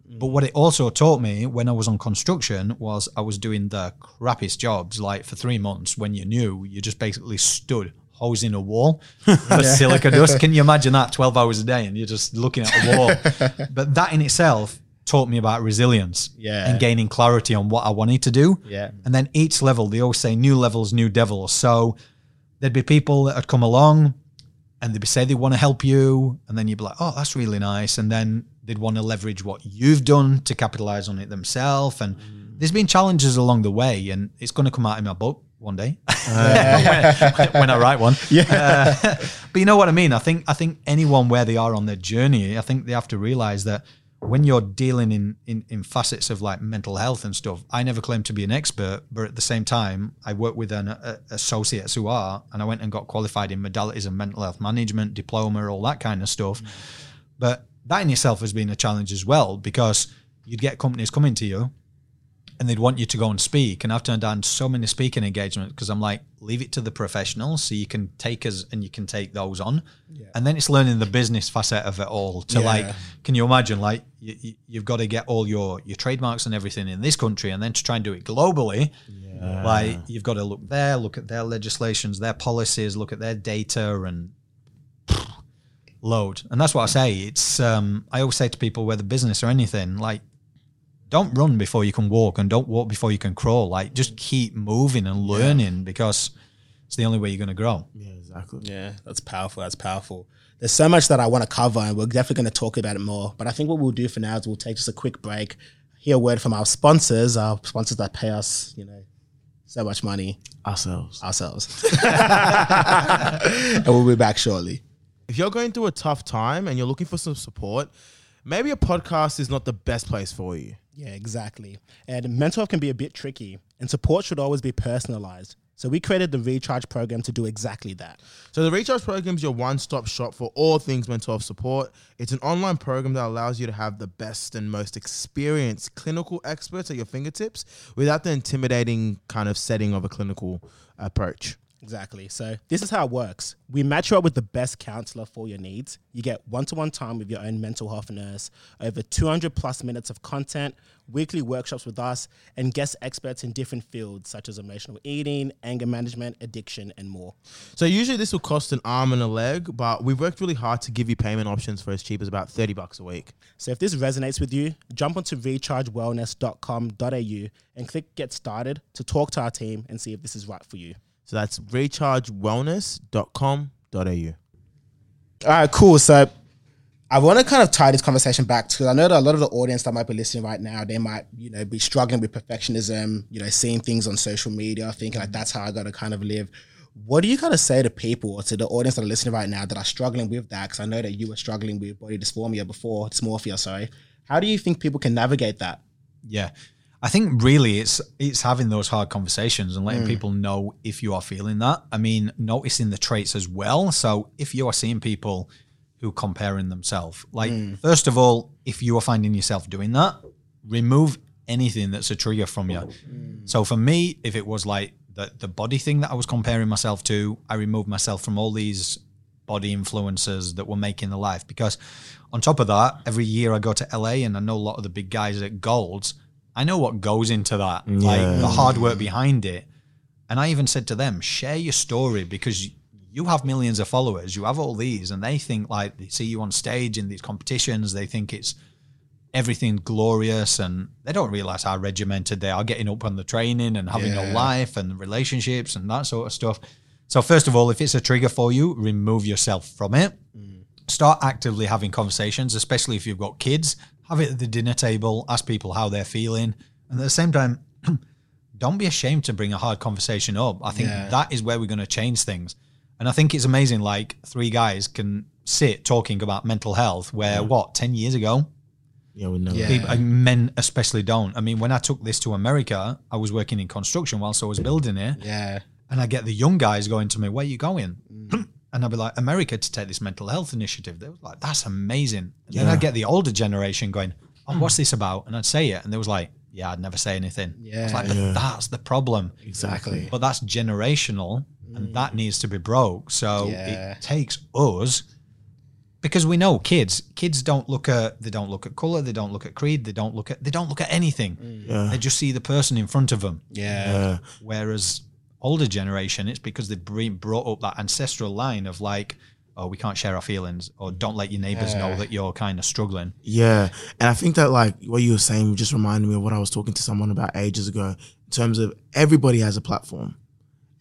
[0.09, 3.69] But what it also taught me when I was on construction was I was doing
[3.69, 4.99] the crappiest jobs.
[4.99, 9.61] Like for three months, when you knew, you just basically stood hosing a wall for
[9.63, 10.39] silica dust.
[10.39, 11.11] Can you imagine that?
[11.11, 13.11] 12 hours a day and you're just looking at a wall.
[13.71, 16.69] but that in itself taught me about resilience Yeah.
[16.69, 18.61] and gaining clarity on what I wanted to do.
[18.65, 18.91] Yeah.
[19.03, 21.51] And then each level, they always say new levels, new devils.
[21.51, 21.97] So
[22.59, 24.13] there'd be people that had come along
[24.81, 26.39] and they'd say they want to help you.
[26.47, 27.97] And then you'd be like, oh, that's really nice.
[27.97, 32.01] And then they'd want to leverage what you've done to capitalize on it themselves.
[32.01, 32.59] And mm.
[32.59, 35.41] there's been challenges along the way, and it's going to come out in my book
[35.57, 37.31] one day uh.
[37.37, 38.15] when, when I write one.
[38.29, 38.97] Yeah.
[39.03, 39.15] Uh,
[39.53, 40.11] but you know what I mean?
[40.11, 43.07] I think I think anyone where they are on their journey, I think they have
[43.09, 43.85] to realize that
[44.19, 48.01] when you're dealing in, in, in facets of like mental health and stuff, I never
[48.01, 51.19] claim to be an expert, but at the same time, I work with an a,
[51.29, 55.13] associates who are, and I went and got qualified in modalities of mental health management,
[55.13, 56.61] diploma, all that kind of stuff.
[56.61, 56.67] Mm.
[57.37, 60.07] But that in itself has been a challenge as well because
[60.45, 61.71] you'd get companies coming to you
[62.59, 63.83] and they'd want you to go and speak.
[63.83, 66.91] And I've turned down so many speaking engagements because I'm like, leave it to the
[66.91, 69.81] professionals so you can take us and you can take those on.
[70.33, 72.65] And then it's learning the business facet of it all to Yeah.
[72.65, 72.95] like,
[73.25, 76.87] can you imagine like you, you've got to get all your, your trademarks and everything
[76.87, 78.91] in this country and then to try and do it globally,
[79.65, 83.35] like you've got to look there, look at their legislations, their policies, look at their
[83.35, 84.31] data and
[86.05, 86.43] load.
[86.49, 87.13] And that's what I say.
[87.13, 90.21] It's um, I always say to people, whether business or anything, like
[91.09, 93.69] don't run before you can walk and don't walk before you can crawl.
[93.69, 96.31] Like just keep moving and learning because
[96.87, 97.87] it's the only way you're going to grow.
[97.93, 98.61] Yeah, exactly.
[98.63, 99.61] Yeah, that's powerful.
[99.61, 100.27] That's powerful.
[100.59, 102.95] There's so much that I want to cover, and we're definitely going to talk about
[102.95, 103.33] it more.
[103.37, 105.57] But I think what we'll do for now is we'll take just a quick break,
[105.99, 109.03] hear a word from our sponsors, our sponsors that pay us, you know,
[109.65, 111.21] so much money Ourselves.
[111.21, 111.83] ourselves.
[112.03, 114.81] and we'll be back shortly.
[115.27, 117.89] If you're going through a tough time and you're looking for some support,
[118.43, 120.75] maybe a podcast is not the best place for you.
[120.93, 121.77] Yeah, exactly.
[122.07, 125.55] And mental health can be a bit tricky, and support should always be personalized.
[125.77, 128.21] So we created the Recharge program to do exactly that.
[128.53, 131.91] So the Recharge program is your one-stop shop for all things mental health support.
[132.17, 136.39] It's an online program that allows you to have the best and most experienced clinical
[136.45, 137.65] experts at your fingertips
[137.97, 140.61] without the intimidating kind of setting of a clinical
[140.97, 141.57] approach.
[141.85, 142.27] Exactly.
[142.29, 143.55] So this is how it works.
[143.69, 145.99] We match you up with the best counselor for your needs.
[146.13, 148.49] You get one-to-one time with your own mental health nurse,
[148.81, 150.73] over 200 plus minutes of content,
[151.11, 155.85] weekly workshops with us, and guest experts in different fields such as emotional eating, anger
[155.85, 157.35] management, addiction, and more.
[157.75, 160.81] So usually this will cost an arm and a leg, but we've worked really hard
[160.81, 163.33] to give you payment options for as cheap as about 30 bucks a week.
[163.57, 169.29] So if this resonates with you, jump onto rechargewellness.com.au and click get started to talk
[169.31, 170.95] to our team and see if this is right for you.
[171.25, 174.35] So that's rechargewellness.com.au.
[175.43, 175.99] All right, cool.
[175.99, 176.29] So
[177.09, 179.33] I want to kind of tie this conversation back because I know that a lot
[179.33, 182.21] of the audience that might be listening right now, they might, you know, be struggling
[182.21, 185.83] with perfectionism, you know, seeing things on social media, thinking like that's how I got
[185.83, 186.49] to kind of live.
[187.05, 189.33] What do you kind of say to people or to the audience that are listening
[189.33, 190.69] right now that are struggling with that?
[190.69, 193.89] Because I know that you were struggling with body dysmorphia before, dysmorphia, sorry.
[194.25, 195.81] How do you think people can navigate that?
[196.27, 196.51] Yeah.
[197.05, 200.07] I think really it's it's having those hard conversations and letting mm.
[200.07, 201.83] people know if you are feeling that.
[201.91, 203.91] I mean, noticing the traits as well.
[203.91, 205.51] So if you are seeing people
[205.99, 207.77] who are comparing themselves, like mm.
[207.77, 210.15] first of all, if you are finding yourself doing that,
[210.67, 212.79] remove anything that's a trigger from you.
[212.79, 213.47] Mm.
[213.47, 216.67] So for me, if it was like the the body thing that I was comparing
[216.67, 218.97] myself to, I removed myself from all these
[219.45, 221.45] body influences that were making the life.
[221.45, 221.77] Because
[222.33, 224.77] on top of that, every year I go to LA and I know a lot
[224.77, 226.15] of the big guys at Golds.
[226.55, 229.65] I know what goes into that, like the hard work behind it.
[230.29, 232.69] And I even said to them, share your story because
[233.11, 234.35] you have millions of followers.
[234.35, 237.21] You have all these, and they think like they see you on stage in these
[237.21, 237.93] competitions.
[237.93, 238.55] They think it's
[239.33, 243.75] everything glorious, and they don't realize how regimented they are getting up on the training
[243.75, 244.27] and having Yeah.
[244.29, 246.59] no life and relationships and that sort of stuff.
[247.07, 250.13] So first of all, if it's a trigger for you, remove yourself from it.
[250.35, 250.63] Mm.
[250.87, 253.75] Start actively having conversations, especially if you've got kids.
[254.09, 255.25] Have it at the dinner table.
[255.29, 256.53] Ask people how they're feeling,
[256.89, 257.59] and at the same time,
[258.57, 260.59] don't be ashamed to bring a hard conversation up.
[260.63, 261.09] I think Yeah.
[261.09, 262.55] that is where we're going to change things.
[262.99, 263.81] And I think it's amazing.
[263.81, 268.47] Like three guys can sit talking about mental health, where what ten years ago,
[269.13, 269.53] Yeah, we know.
[269.53, 269.67] Yeah.
[269.67, 271.35] people, men especially don't.
[271.37, 274.45] I mean, when I took this to America, I was working in construction whilst I
[274.45, 275.59] was building it, Yeah.
[275.89, 278.47] and I get the young guys going to me, "Where you going?" Mm.
[278.75, 281.65] And I'd be like, "America to take this mental health initiative." They were like, "That's
[281.65, 282.73] amazing." And then Yeah.
[282.73, 284.13] I get the older generation going,
[284.47, 284.59] "Oh, hmm.
[284.59, 287.17] what's this about?" And I'd say it, and they was like, yeah, I'd never say
[287.17, 287.53] anything.
[287.59, 287.83] Yeah.
[287.83, 289.33] It's like, but that's the problem.
[289.43, 290.07] Exactly.
[290.09, 291.43] But that's generational
[291.75, 292.17] and that hmm.
[292.17, 293.11] needs to be broke.
[293.11, 293.91] So Yeah.
[293.91, 295.03] it takes us
[295.99, 299.33] because we know kids, kids don't look at they don't look at color, they don't
[299.33, 301.35] look at creed, they don't look at they don't look at anything.
[301.35, 301.69] Hmm.
[301.69, 301.87] Yeah.
[301.91, 303.41] They just see the person in front of them.
[303.51, 303.91] Yeah.
[303.91, 304.17] Yeah.
[304.41, 305.01] Whereas
[305.45, 309.15] older generation, it's because they bring, brought up that ancestral line of like,
[309.55, 312.57] oh, we can't share our feelings, or don't let your neighbors know that you're kind
[312.57, 313.13] of struggling.
[313.21, 316.33] Yeah, and I think that like what you were saying just reminded me of what
[316.33, 317.95] I was talking to someone about ages ago.
[318.25, 320.17] In terms of everybody has a platform,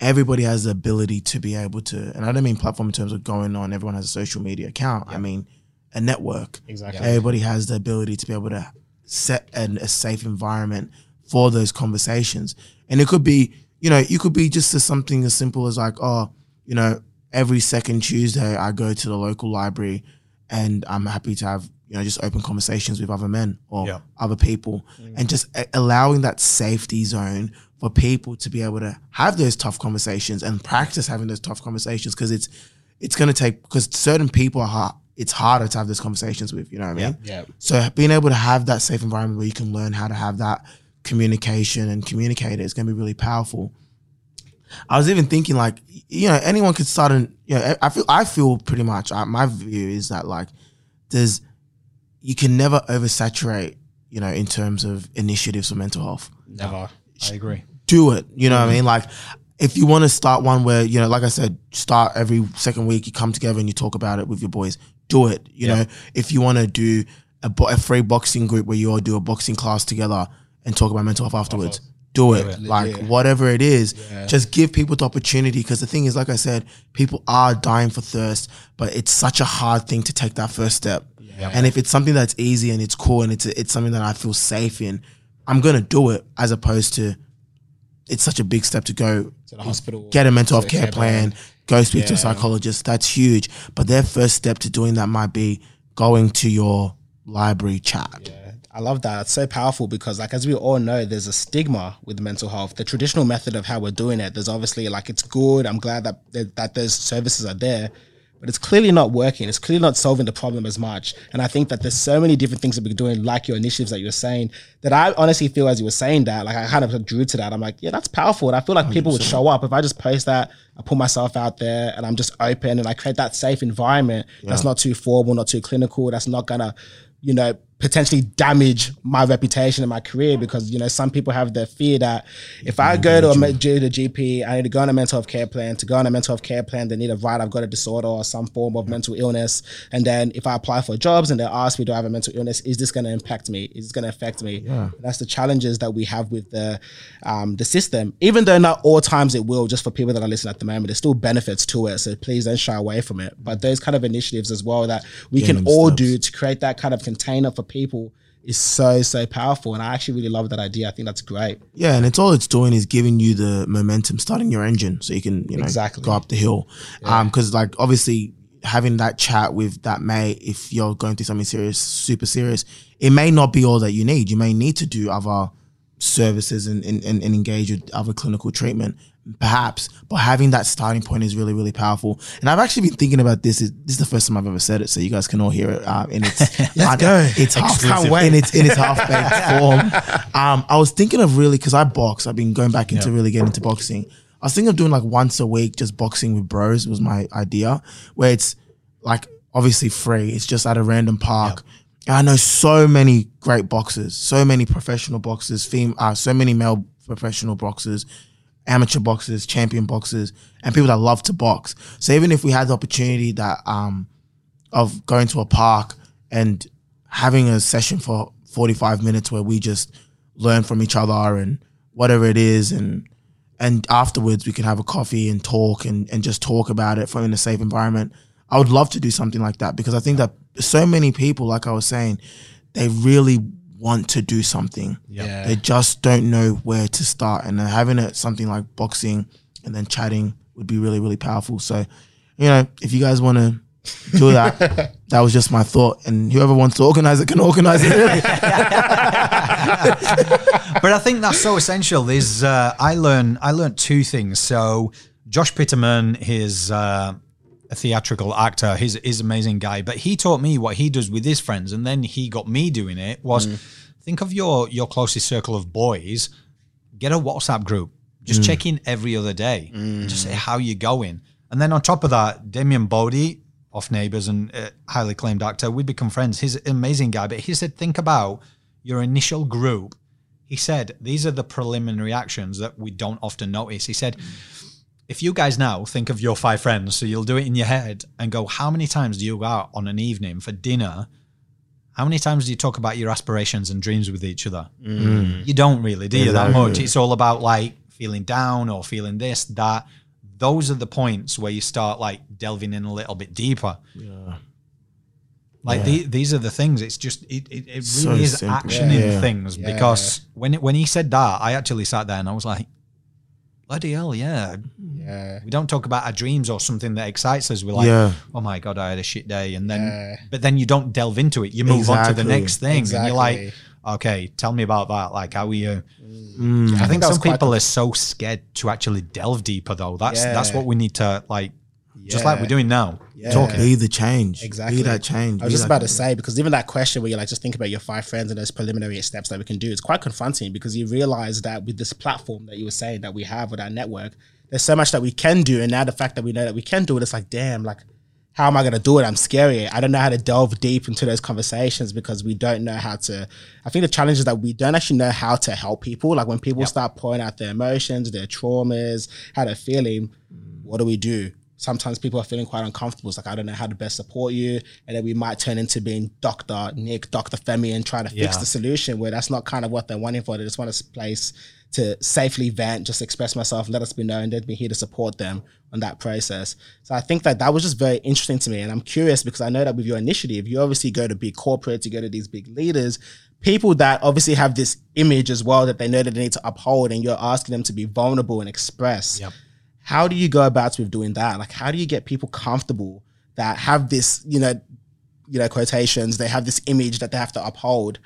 [0.00, 3.12] everybody has the ability to be able to, and I don't mean platform in terms
[3.12, 3.74] of going on.
[3.74, 5.08] Everyone has a social media account.
[5.08, 5.46] I mean
[5.92, 6.60] a network.
[6.66, 7.06] Exactly.
[7.06, 8.72] Everybody has the ability to be able to
[9.04, 10.90] set an, a safe environment
[11.28, 12.56] for those conversations,
[12.88, 15.76] and it could be, you know, you could be just as something as simple as
[15.76, 16.30] like, oh,
[16.64, 17.02] you know,
[17.34, 20.02] every second Tuesday I go to the local library
[20.48, 23.98] and I'm happy to have you know just open conversations with other men or Yeah.
[24.18, 25.14] other people mm.
[25.18, 29.78] and just allowing that safety zone for people to be able to have those tough
[29.78, 32.48] conversations and practice having those tough conversations because it's
[33.00, 36.54] it's going to take because certain people are hard, it's harder to have those conversations
[36.54, 37.44] with you know what I mean Yeah.
[37.58, 40.38] so being able to have that safe environment where you can learn how to have
[40.38, 40.64] that
[41.04, 43.72] communication and communicate it is going to be really powerful
[44.88, 48.04] I was even thinking like, you know, anyone could start an, you know, I feel,
[48.08, 50.48] I feel pretty much, I, my view is that like,
[51.10, 51.40] there's,
[52.20, 53.76] you can never oversaturate,
[54.10, 56.30] you know, in terms of initiatives for mental health.
[56.46, 56.88] Never.
[57.30, 57.64] I agree.
[57.86, 58.26] Do it.
[58.34, 58.74] You know what I mm-hmm.
[58.74, 58.84] mean?
[58.84, 59.04] Like,
[59.58, 62.86] if you want to start one where, you know, like I said, start every second
[62.86, 65.46] week, you come together and you talk about it with your boys, do it.
[65.52, 67.04] You know, if you want to do
[67.42, 70.26] a, bo- a free boxing group where you all do a boxing class together
[70.64, 71.80] and talk about mental health afterwards,
[72.12, 72.60] do it.
[72.62, 73.94] Like, whatever it is,
[74.26, 75.60] just give people the opportunity.
[75.60, 79.40] Because the thing is, like I said, people are dying for thirst, but it's such
[79.40, 81.04] a hard thing to take that first step.
[81.40, 84.12] And if it's something that's easy and it's cool and it's, it's something that I
[84.12, 85.02] feel safe in,
[85.48, 87.16] I'm going to do it as opposed to,
[88.08, 90.08] it's such a big step to go To the hospital.
[90.10, 91.34] get a mental health care plan,
[91.66, 92.84] go speak to a psychologist.
[92.84, 93.50] That's huge.
[93.74, 95.60] But their first step to doing that might be
[95.96, 96.94] going to your
[97.26, 98.30] library chat.
[98.74, 99.20] I love that.
[99.20, 102.74] It's so powerful because, like, as we all know, there's a stigma with mental health.
[102.74, 105.64] The traditional method of how we're doing it, there's obviously like it's good.
[105.64, 107.90] I'm glad that that, those services are there,
[108.40, 109.48] but it's clearly not working.
[109.48, 111.14] It's clearly not solving the problem as much.
[111.32, 113.92] And I think that there's so many different things that we're doing, like your initiatives
[113.92, 116.84] that you're saying, that I honestly feel as you were saying that, like I kind
[116.84, 117.52] of drew to that.
[117.52, 118.48] I'm like, yeah, that's powerful.
[118.48, 120.50] And I feel like people would show up if I just post that.
[120.76, 124.26] I put myself out there and I'm just open and I create that safe environment
[124.42, 126.10] that's not too formal, not too clinical.
[126.10, 126.74] That's not gonna
[127.24, 131.52] you know, potentially damage my reputation and my career because, you know, some people have
[131.54, 132.24] the fear that
[132.64, 135.16] if I go to a to the GP, I need to go on a mental
[135.16, 135.76] health care plan.
[135.76, 137.66] To go on a mental health care plan, they need to write I've got a
[137.66, 139.62] disorder or some form of mental illness.
[139.92, 142.10] And then if I apply for jobs and they ask me, do I have a
[142.10, 142.60] mental illness?
[142.60, 143.64] Is this going to impact me?
[143.74, 144.64] Is this going to affect me?
[145.00, 146.80] That's the challenges that we have with the
[147.24, 148.14] um, the system.
[148.20, 150.64] Even though not all times it will, just for people that are listening at the
[150.64, 151.98] moment, there's still benefits to it.
[151.98, 153.34] So please don't shy away from it.
[153.42, 155.96] But those kind of initiatives as well that we can all steps.
[155.96, 158.12] do to create that kind of container for people
[158.44, 161.58] is so so powerful and i actually really love that idea i think that's great
[161.72, 165.14] Yeah, and it's all it's doing is giving you the momentum, starting your engine, so
[165.14, 166.02] you can you know Exactly.
[166.04, 166.68] go up the hill.
[167.04, 171.44] Um, because like obviously having that chat with that mate, if you're going through something
[171.44, 172.64] serious, super serious,
[173.00, 174.30] it may not be all that you need.
[174.30, 175.50] You may need to do other
[175.98, 178.96] services and and, and, and engage with other clinical treatment,
[179.38, 179.88] perhaps.
[180.08, 182.20] But having that starting point is really really powerful.
[182.40, 183.58] And I've actually been thinking about this.
[183.60, 185.70] This is the first time I've ever said it, so you guys can all hear
[185.70, 185.86] it.
[185.86, 186.40] Um, in its
[186.76, 187.28] Let's go.
[187.36, 188.26] It's half Can't wait.
[188.28, 189.80] in its in its half baked form.
[190.34, 192.26] Um, I was thinking of really because I box.
[192.26, 194.06] I've been going back into really getting into boxing.
[194.42, 197.26] I was thinking of doing like once a week, just boxing with bros was my
[197.32, 197.82] idea.
[198.14, 198.56] Where it's
[199.02, 200.30] like obviously free.
[200.30, 201.62] It's just at a random park.
[202.06, 206.52] And I know so many great boxers, so many professional boxers, fem- uh, so many
[206.52, 208.04] male professional boxers,
[208.66, 211.74] amateur boxers, champion boxers, and people that love to box.
[211.98, 214.08] So even if we had the opportunity that um,
[214.72, 215.94] of going to a park
[216.30, 216.66] and
[217.08, 219.94] having a session for 45 minutes where we just
[220.36, 221.58] learn from each other and
[221.92, 223.08] whatever it is and
[223.60, 227.08] and afterwards we can have a coffee and talk and, and just talk about it
[227.08, 228.12] from in a safe environment.
[228.50, 231.46] I would love to do something like that because I think that so many people,
[231.46, 232.20] like I was saying,
[232.72, 233.38] they really
[233.84, 234.96] want to do something.
[235.08, 235.46] Yeah.
[235.46, 237.44] They just don't know where to start.
[237.44, 239.26] And then having it something like boxing
[239.62, 241.58] and then chatting would be really, really powerful.
[241.58, 241.84] So,
[242.38, 243.60] you know, if you guys want to
[244.12, 244.58] do that,
[245.08, 246.06] that was just my thought.
[246.06, 247.92] And whoever wants to organize it can organize it.
[250.84, 252.02] But I think that's so essential.
[252.02, 254.38] There's uh, I learn I learned two things.
[254.38, 254.92] So
[255.28, 257.14] Josh Piterman his uh,
[257.74, 258.76] a theatrical actor.
[258.76, 259.82] He's he's an amazing guy.
[259.82, 262.70] But he taught me what he does with his friends, and then he got me
[262.70, 263.22] doing it.
[263.22, 263.56] Was mm.
[264.02, 266.30] think of your your closest circle of boys.
[266.96, 267.90] Get a WhatsApp group.
[268.22, 268.46] Just mm.
[268.46, 269.70] check in every other day.
[269.74, 270.30] and Just mm.
[270.30, 271.20] say how you going.
[271.50, 275.70] And then on top of that, Damien Bodie, off Neighbours and uh, highly claimed actor,
[275.70, 276.40] we become friends.
[276.40, 277.26] He's an amazing guy.
[277.26, 278.40] But he said, think about
[278.82, 279.94] your initial group.
[280.46, 283.86] He said these are the preliminary actions that we don't often notice.
[283.86, 284.16] He said
[285.08, 287.66] if you guys now think of your five friends, so you'll do it in your
[287.66, 291.08] head and go, how many times do you go out on an evening for dinner?
[291.92, 294.68] How many times do you talk about your aspirations and dreams with each other?
[294.82, 295.46] Mm.
[295.46, 296.32] You don't really, do you?
[296.32, 296.78] That much.
[296.78, 299.86] It's all about like feeling down or feeling this, that.
[300.36, 303.78] Those are the points where you start like delving in a little bit deeper.
[303.94, 304.36] Yeah.
[305.62, 306.82] Like the, these are the things.
[306.82, 308.54] It's just it, it, it really So is simple.
[308.56, 308.98] action Yeah.
[308.98, 309.72] in things Yeah.
[309.72, 312.66] because when it, when he said that, I actually sat there and I was like,
[313.66, 314.56] bloody hell, yeah.
[314.96, 315.40] Yeah.
[315.44, 317.64] We don't talk about our dreams or something that excites us.
[317.64, 318.12] We're like, Yeah.
[318.34, 320.16] oh my god, I had a shit day, and then Yeah.
[320.30, 321.52] but then you don't delve into it.
[321.52, 323.52] You move on to the next thing, and you're like,
[323.86, 325.12] okay, tell me about that.
[325.12, 325.82] Like, how are you?
[326.38, 326.80] Mm.
[326.80, 329.96] I think some people are so scared to actually delve deeper, though.
[329.96, 331.52] That's that's what we need to like,
[332.06, 333.30] just like we're doing now, Yeah.
[333.30, 333.56] talking.
[333.56, 334.42] Be the change.
[334.42, 334.76] Exactly.
[334.78, 335.40] Be that change.
[335.40, 337.40] I was Be just about to say because even that question where you're like just
[337.40, 340.02] think about your five friends and those preliminary steps that we can do, it's quite
[340.02, 343.50] confronting because you realize that with this platform that you were saying that we have
[343.50, 344.12] with our network,
[344.50, 346.54] there's so much that we can do, and now the fact that we know that
[346.54, 347.78] we can do it, it's like damn, like
[348.34, 349.04] how am I gonna do it?
[349.04, 349.68] I'm scary.
[349.68, 352.96] I don't know how to delve deep into those conversations because we don't know how
[352.96, 353.26] to.
[353.64, 356.14] I think the challenge is that we don't actually know how to help people.
[356.14, 360.12] Like when people start pouring out their emotions, their traumas, how they're feeling,
[360.62, 361.30] what do we do?
[361.56, 363.08] Sometimes people are feeling quite uncomfortable.
[363.10, 365.56] It's like I don't know how to best support you, and then we might turn
[365.58, 368.38] into being Doctor Nick, Doctor Femi, and try to fix Yeah.
[368.38, 368.98] the solution.
[368.98, 370.36] Where that's not kind of what they're wanting for.
[370.36, 371.32] They just want a place
[371.72, 375.18] to safely vent, just express myself, let us be known, they'd be here to support
[375.18, 375.42] them
[375.72, 376.54] on that process.
[376.84, 379.40] So I think that that was just very interesting to me, and I'm curious because
[379.40, 382.08] I know that with your initiative, you obviously go to big corporates, you go to
[382.08, 383.00] these big leaders,
[383.40, 386.40] people that obviously have this image as well that they know that they need to
[386.46, 389.32] uphold, and you're asking them to be vulnerable and express Yep.
[389.84, 391.38] How do you go about with doing that?
[391.38, 393.04] Like, how do you get people comfortable
[393.36, 394.58] that have this, you know,
[395.28, 396.16] you know, quotations?
[396.16, 397.98] They have this image that they have to uphold.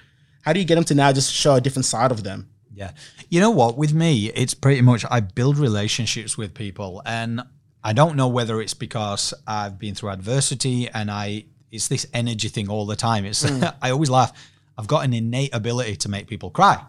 [0.42, 2.48] How do you get them to now just show a different side of them?
[2.74, 2.90] Yeah.
[3.28, 3.78] You know what?
[3.78, 7.00] With me, it's pretty much I build relationships with people.
[7.06, 7.42] And
[7.84, 12.48] I don't know whether it's because I've been through adversity and I, it's this energy
[12.48, 13.24] thing all the time.
[13.24, 13.62] It's, hmm.
[13.82, 14.32] I always laugh.
[14.76, 16.84] I've got an innate ability to make people cry.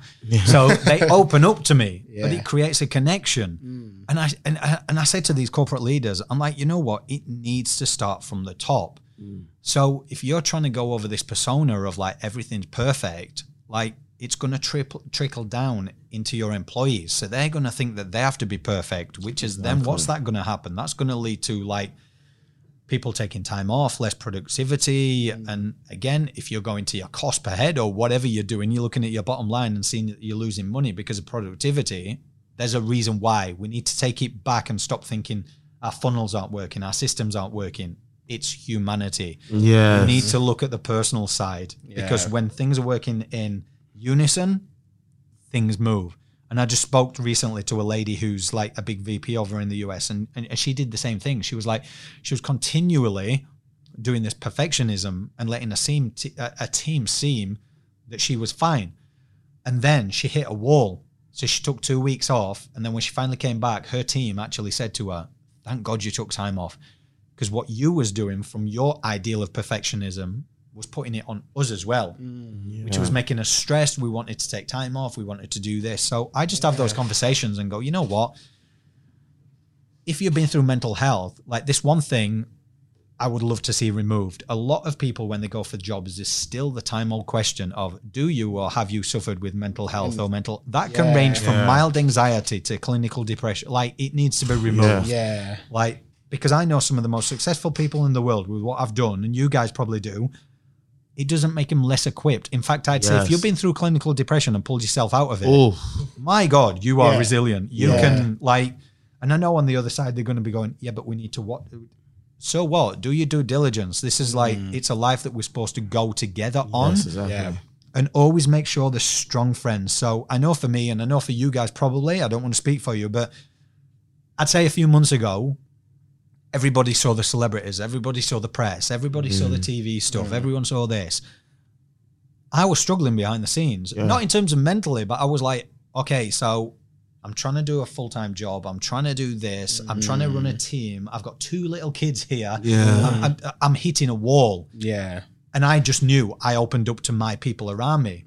[0.46, 3.60] So they open up to me, but it creates a connection.
[3.62, 3.89] Hmm.
[4.10, 6.80] And I, and, uh, and I say to these corporate leaders, I'm like, you know
[6.80, 7.04] what?
[7.08, 9.00] It needs to start from the top.
[9.22, 9.46] Mm.
[9.62, 14.36] So if you're trying to go over this persona of like everything's perfect, like it's
[14.36, 17.14] going to trickle trickle down into your employees.
[17.14, 20.08] So they're going to think that they have to be perfect, which is then what's
[20.08, 20.76] that going to happen?
[20.76, 21.92] That's going to lead to like
[22.88, 25.30] people taking time off, less productivity.
[25.30, 25.48] Mm.
[25.48, 28.82] And again, if you're going to your cost per head or whatever you're doing, you're
[28.82, 32.20] looking at your bottom line and seeing that you're losing money because of productivity.
[32.60, 35.46] There's a reason why we need to take it back and stop thinking
[35.82, 37.96] our funnels aren't working, our systems aren't working.
[38.28, 39.40] It's humanity.
[39.50, 40.02] Yes.
[40.02, 43.64] You need to look at the personal side because when things are working in
[43.96, 44.68] unison,
[45.52, 46.18] things move.
[46.50, 49.70] And I just spoke recently to a lady who's like a big VP over in
[49.70, 51.40] the US, and, and she did the same thing.
[51.40, 51.86] She was like,
[52.24, 53.46] she was continually
[54.02, 57.58] doing this perfectionism and letting a, seem t- a, a team seem
[58.10, 58.94] that she was fine.
[59.66, 61.06] And then she hit a wall.
[61.40, 62.68] So she took two weeks off.
[62.76, 65.30] And then when she finally came back, her team actually said to her,
[65.64, 66.78] Thank God you took time off.
[67.34, 71.72] Because what you was doing from your ideal of perfectionism was putting it on us
[71.72, 72.84] as well, mm-hmm.
[72.84, 73.98] which was making us stressed.
[73.98, 75.16] We wanted to take time off.
[75.16, 76.02] We wanted to do this.
[76.02, 78.36] So I just have those conversations and go, you know what?
[80.06, 82.48] If you've been through mental health, like this one thing
[83.20, 84.44] I would love to see removed.
[84.48, 87.72] A lot of people, when they go for jobs, is still the time old question
[87.74, 90.32] of do you or have you suffered with mental health or mm.
[90.32, 91.16] mental that can Yeah.
[91.16, 91.66] range from Yeah.
[91.68, 93.70] mild anxiety to clinical depression.
[93.70, 95.08] Like it needs to be removed.
[95.08, 95.58] Yeah.
[95.70, 98.80] Like because I know some of the most successful people in the world with what
[98.80, 100.30] I've done, and you guys probably do.
[101.18, 102.48] It doesn't make them less equipped.
[102.54, 105.42] In fact, I'd say if you've been through clinical depression and pulled yourself out of
[105.42, 105.78] it, Oh,
[106.18, 107.20] my God, you are Yeah.
[107.20, 107.74] resilient.
[107.74, 108.00] You Yeah.
[108.00, 108.78] can like,
[109.22, 111.18] and I know on the other side they're going to be going, yeah, but we
[111.18, 111.64] need to what?
[112.40, 113.02] So what?
[113.02, 114.00] Do your due diligence.
[114.00, 114.74] This is like mm.
[114.74, 117.34] it's a life that we're supposed to go together on, yes, exactly.
[117.34, 117.54] Yeah.
[117.94, 119.92] and always make sure there's strong friends.
[119.92, 122.24] So I know for me, and I know for you guys probably.
[122.24, 123.32] I don't want to speak for you, but
[124.38, 125.58] I'd say a few months ago,
[126.54, 129.84] everybody saw the celebrities, everybody saw the press, everybody saw the mm.
[129.86, 131.22] TV stuff, everyone saw this.
[132.54, 135.68] I was struggling behind the scenes, not in terms of mentally, but I was like,
[135.94, 136.76] okay, so
[137.24, 138.66] I'm trying to do a full time job.
[138.66, 139.82] I'm trying to do this.
[139.90, 141.10] I'm trying to run a team.
[141.12, 142.58] I've got two little kids here.
[142.64, 143.10] Yeah.
[143.12, 144.70] I'm, I'm, I'm hitting a wall.
[144.74, 145.22] Yeah.
[145.54, 148.26] And I just knew I opened up to my people around me.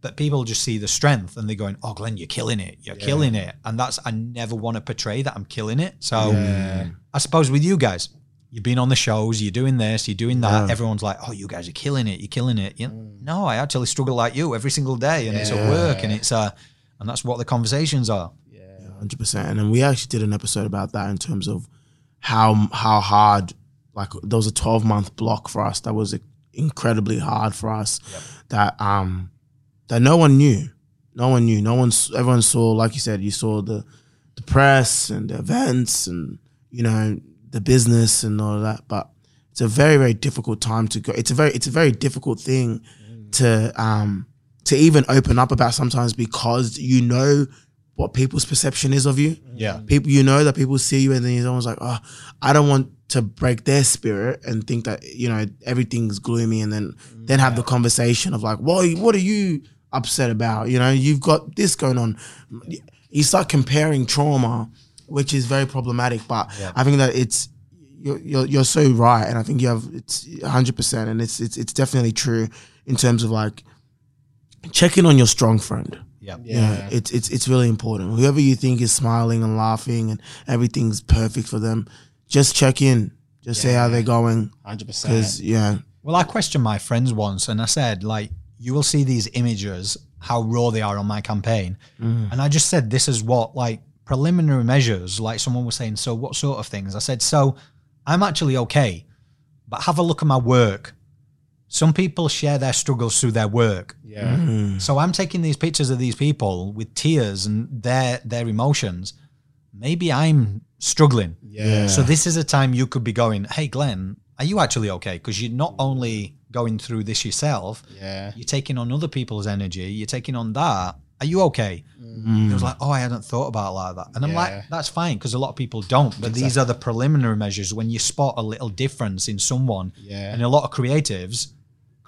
[0.00, 2.78] But people just see the strength and they're going, "Oh, Glenn, you're killing it.
[2.82, 5.96] You're killing it." And that's I never want to portray that I'm killing it.
[5.98, 6.30] So
[7.12, 8.08] I suppose with you guys,
[8.50, 10.70] you've been on the shows, you're doing this, you're doing that.
[10.70, 12.20] Everyone's like, "Oh, you guys are killing it.
[12.20, 15.36] You're killing it." You know, No, I actually struggle like you every single day, and
[15.36, 16.50] it's at work, and it's uh,
[17.00, 18.32] and that's what the conversations are.
[18.50, 19.48] Yeah, hundred percent.
[19.48, 21.68] And then we actually did an episode about that in terms of
[22.20, 23.52] how how hard
[23.94, 26.18] like there was a twelve month block for us that was
[26.52, 28.00] incredibly hard for us
[28.48, 29.30] that um
[29.88, 30.68] that no one knew,
[31.14, 33.84] no one knew, no one everyone saw like you said you saw the
[34.36, 36.38] the press and the events and
[36.70, 37.18] you know
[37.50, 39.10] the business and all of that, but
[39.50, 41.12] it's a very very difficult time to go.
[41.12, 42.82] It's a very it's a very difficult thing
[43.32, 44.26] to um
[44.68, 47.46] to even open up about sometimes because you know
[47.94, 49.36] what people's perception is of you.
[49.54, 49.80] Yeah.
[49.86, 51.98] People, you know that people see you and then you're almost like, oh,
[52.42, 56.70] I don't want to break their spirit and think that you know everything's gloomy, and
[56.70, 59.62] then then have the conversation of like, well, what are you
[59.92, 60.68] upset about?
[60.68, 62.18] You know, you've got this going on.
[63.08, 64.70] You start comparing trauma,
[65.06, 66.20] which is very problematic.
[66.28, 67.48] But I think that it's
[67.98, 71.40] you're, you're you're so right, and I think you have it's 100, percent and it's
[71.40, 72.48] it's it's definitely true
[72.84, 73.64] in terms of like
[74.72, 75.98] checking on your strong friend.
[76.20, 76.36] Yeah.
[76.42, 78.18] Yeah, it's it's it's really important.
[78.18, 81.86] Whoever you think is smiling and laughing and everything's perfect for them,
[82.26, 83.12] just check in.
[83.40, 84.50] Just say how they're going.
[84.64, 85.14] Hundred percent.
[85.14, 89.04] Because yeah, Well, I questioned my friends once and I said, like, you will see
[89.04, 91.78] these images, how raw they are on my campaign.
[92.00, 92.32] Mm.
[92.32, 96.14] And I just said, this is what, like, preliminary measures, like someone was saying, so
[96.14, 96.94] what sort of things?
[96.94, 97.56] I said, so
[98.06, 99.06] I'm actually okay,
[99.68, 100.94] but have a look at my work.
[101.68, 103.96] Some people share their struggles through their work.
[104.02, 104.36] Yeah.
[104.36, 104.78] Mm-hmm.
[104.78, 109.12] So I'm taking these pictures of these people with tears and their their emotions.
[109.74, 111.36] Maybe I'm struggling.
[111.42, 111.86] Yeah.
[111.86, 115.14] So this is a time you could be going, "Hey Glenn, are you actually okay?"
[115.18, 118.32] Because you're not only going through this yourself, Yeah.
[118.34, 119.92] you're taking on other people's energy.
[119.92, 120.96] You're taking on that.
[121.20, 121.84] Are you okay?
[122.00, 122.50] Mm-hmm.
[122.50, 124.36] It was like, "Oh, I hadn't thought about like that," and I'm Yeah.
[124.42, 126.18] like, "That's fine," because a lot of people don't.
[126.20, 129.92] But these are the preliminary measures when you spot a little difference in someone.
[130.00, 130.32] Yeah.
[130.32, 131.48] And a lot of creatives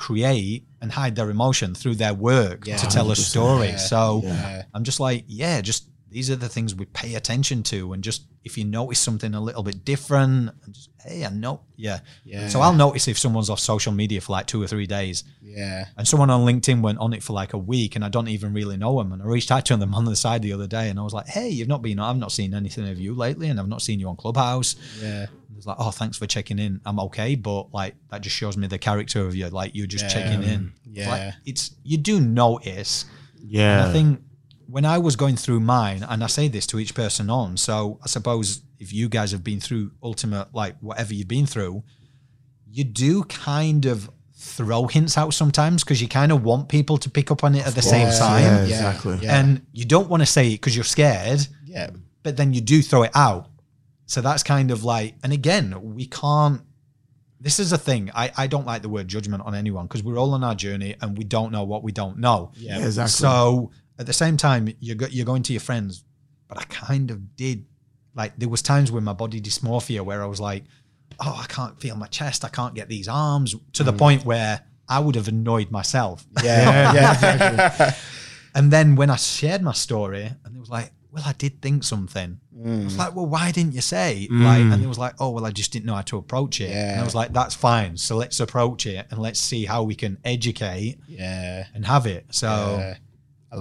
[0.00, 3.68] create and hide their emotion through their work Yeah, to tell a story.
[3.68, 3.76] Yeah.
[3.76, 4.62] So Yeah.
[4.74, 8.22] I'm just like, yeah, just these are the things we pay attention to, and just
[8.42, 12.00] if you notice something a little bit different, and just hey, I know, yeah.
[12.24, 12.48] Yeah.
[12.48, 15.84] So I'll notice if someone's off social media for like two or three days, Yeah.
[15.96, 18.52] and someone on LinkedIn went on it for like a week, and I don't even
[18.52, 20.88] really know them, and I reached out to them on the side the other day,
[20.90, 23.48] and I was like, hey, you've not been, I've not seen anything of you lately,
[23.48, 24.74] and I've not seen you on Clubhouse.
[25.00, 25.26] Yeah.
[25.60, 26.80] It was like, oh, thanks for checking in.
[26.86, 29.48] I'm okay, but like that just shows me the character of you.
[29.48, 30.08] Like you're just Yeah.
[30.14, 30.54] checking in.
[30.54, 31.10] Um, it's Yeah.
[31.10, 33.04] like it's you do notice.
[33.38, 34.22] And yeah, I think
[34.66, 37.98] when I was going through mine, and I say this to each person on, so
[38.02, 41.82] I suppose if you guys have been through ultimate, like whatever you've been through,
[42.70, 47.10] you do kind of throw hints out sometimes because you kind of want people to
[47.10, 48.42] pick up on it at the same course, time.
[48.42, 48.62] yeah, Yeah.
[48.64, 49.18] exactly.
[49.20, 49.38] Yeah.
[49.38, 51.90] And you don't want to say it because you're scared Yeah.
[52.22, 53.49] but then you do throw it out.
[54.10, 56.62] So that's kind of like, and again, we can't.
[57.38, 58.10] This is a thing.
[58.12, 60.96] I, I don't like the word judgment on anyone because we're all on our journey
[61.00, 62.50] and we don't know what we don't know.
[62.56, 62.80] Yeah.
[62.80, 63.12] Yeah, exactly.
[63.12, 66.02] So at the same time, you're go, you're going to your friends,
[66.48, 67.66] but I kind of did.
[68.16, 70.64] Like there was times with my body dysmorphia where I was like,
[71.20, 72.44] oh, I can't feel my chest.
[72.44, 73.98] I can't get these arms to the mm.
[73.98, 76.26] point where I would have annoyed myself.
[76.42, 76.92] Yeah.
[76.94, 77.10] Yeah.
[77.14, 78.02] Exactly.
[78.56, 81.84] And then when I shared my story, and it was like, well, I did think
[81.84, 82.40] something.
[82.64, 84.28] I was like, well, why didn't you say?
[84.30, 86.70] Like, and it was like, oh, well, I just didn't know how to approach it.
[86.70, 86.92] Yeah.
[86.92, 87.96] And I was like, that's fine.
[87.96, 91.66] So let's approach it and let's see how we can educate Yeah.
[91.74, 92.26] and have it.
[92.30, 92.94] So Yeah.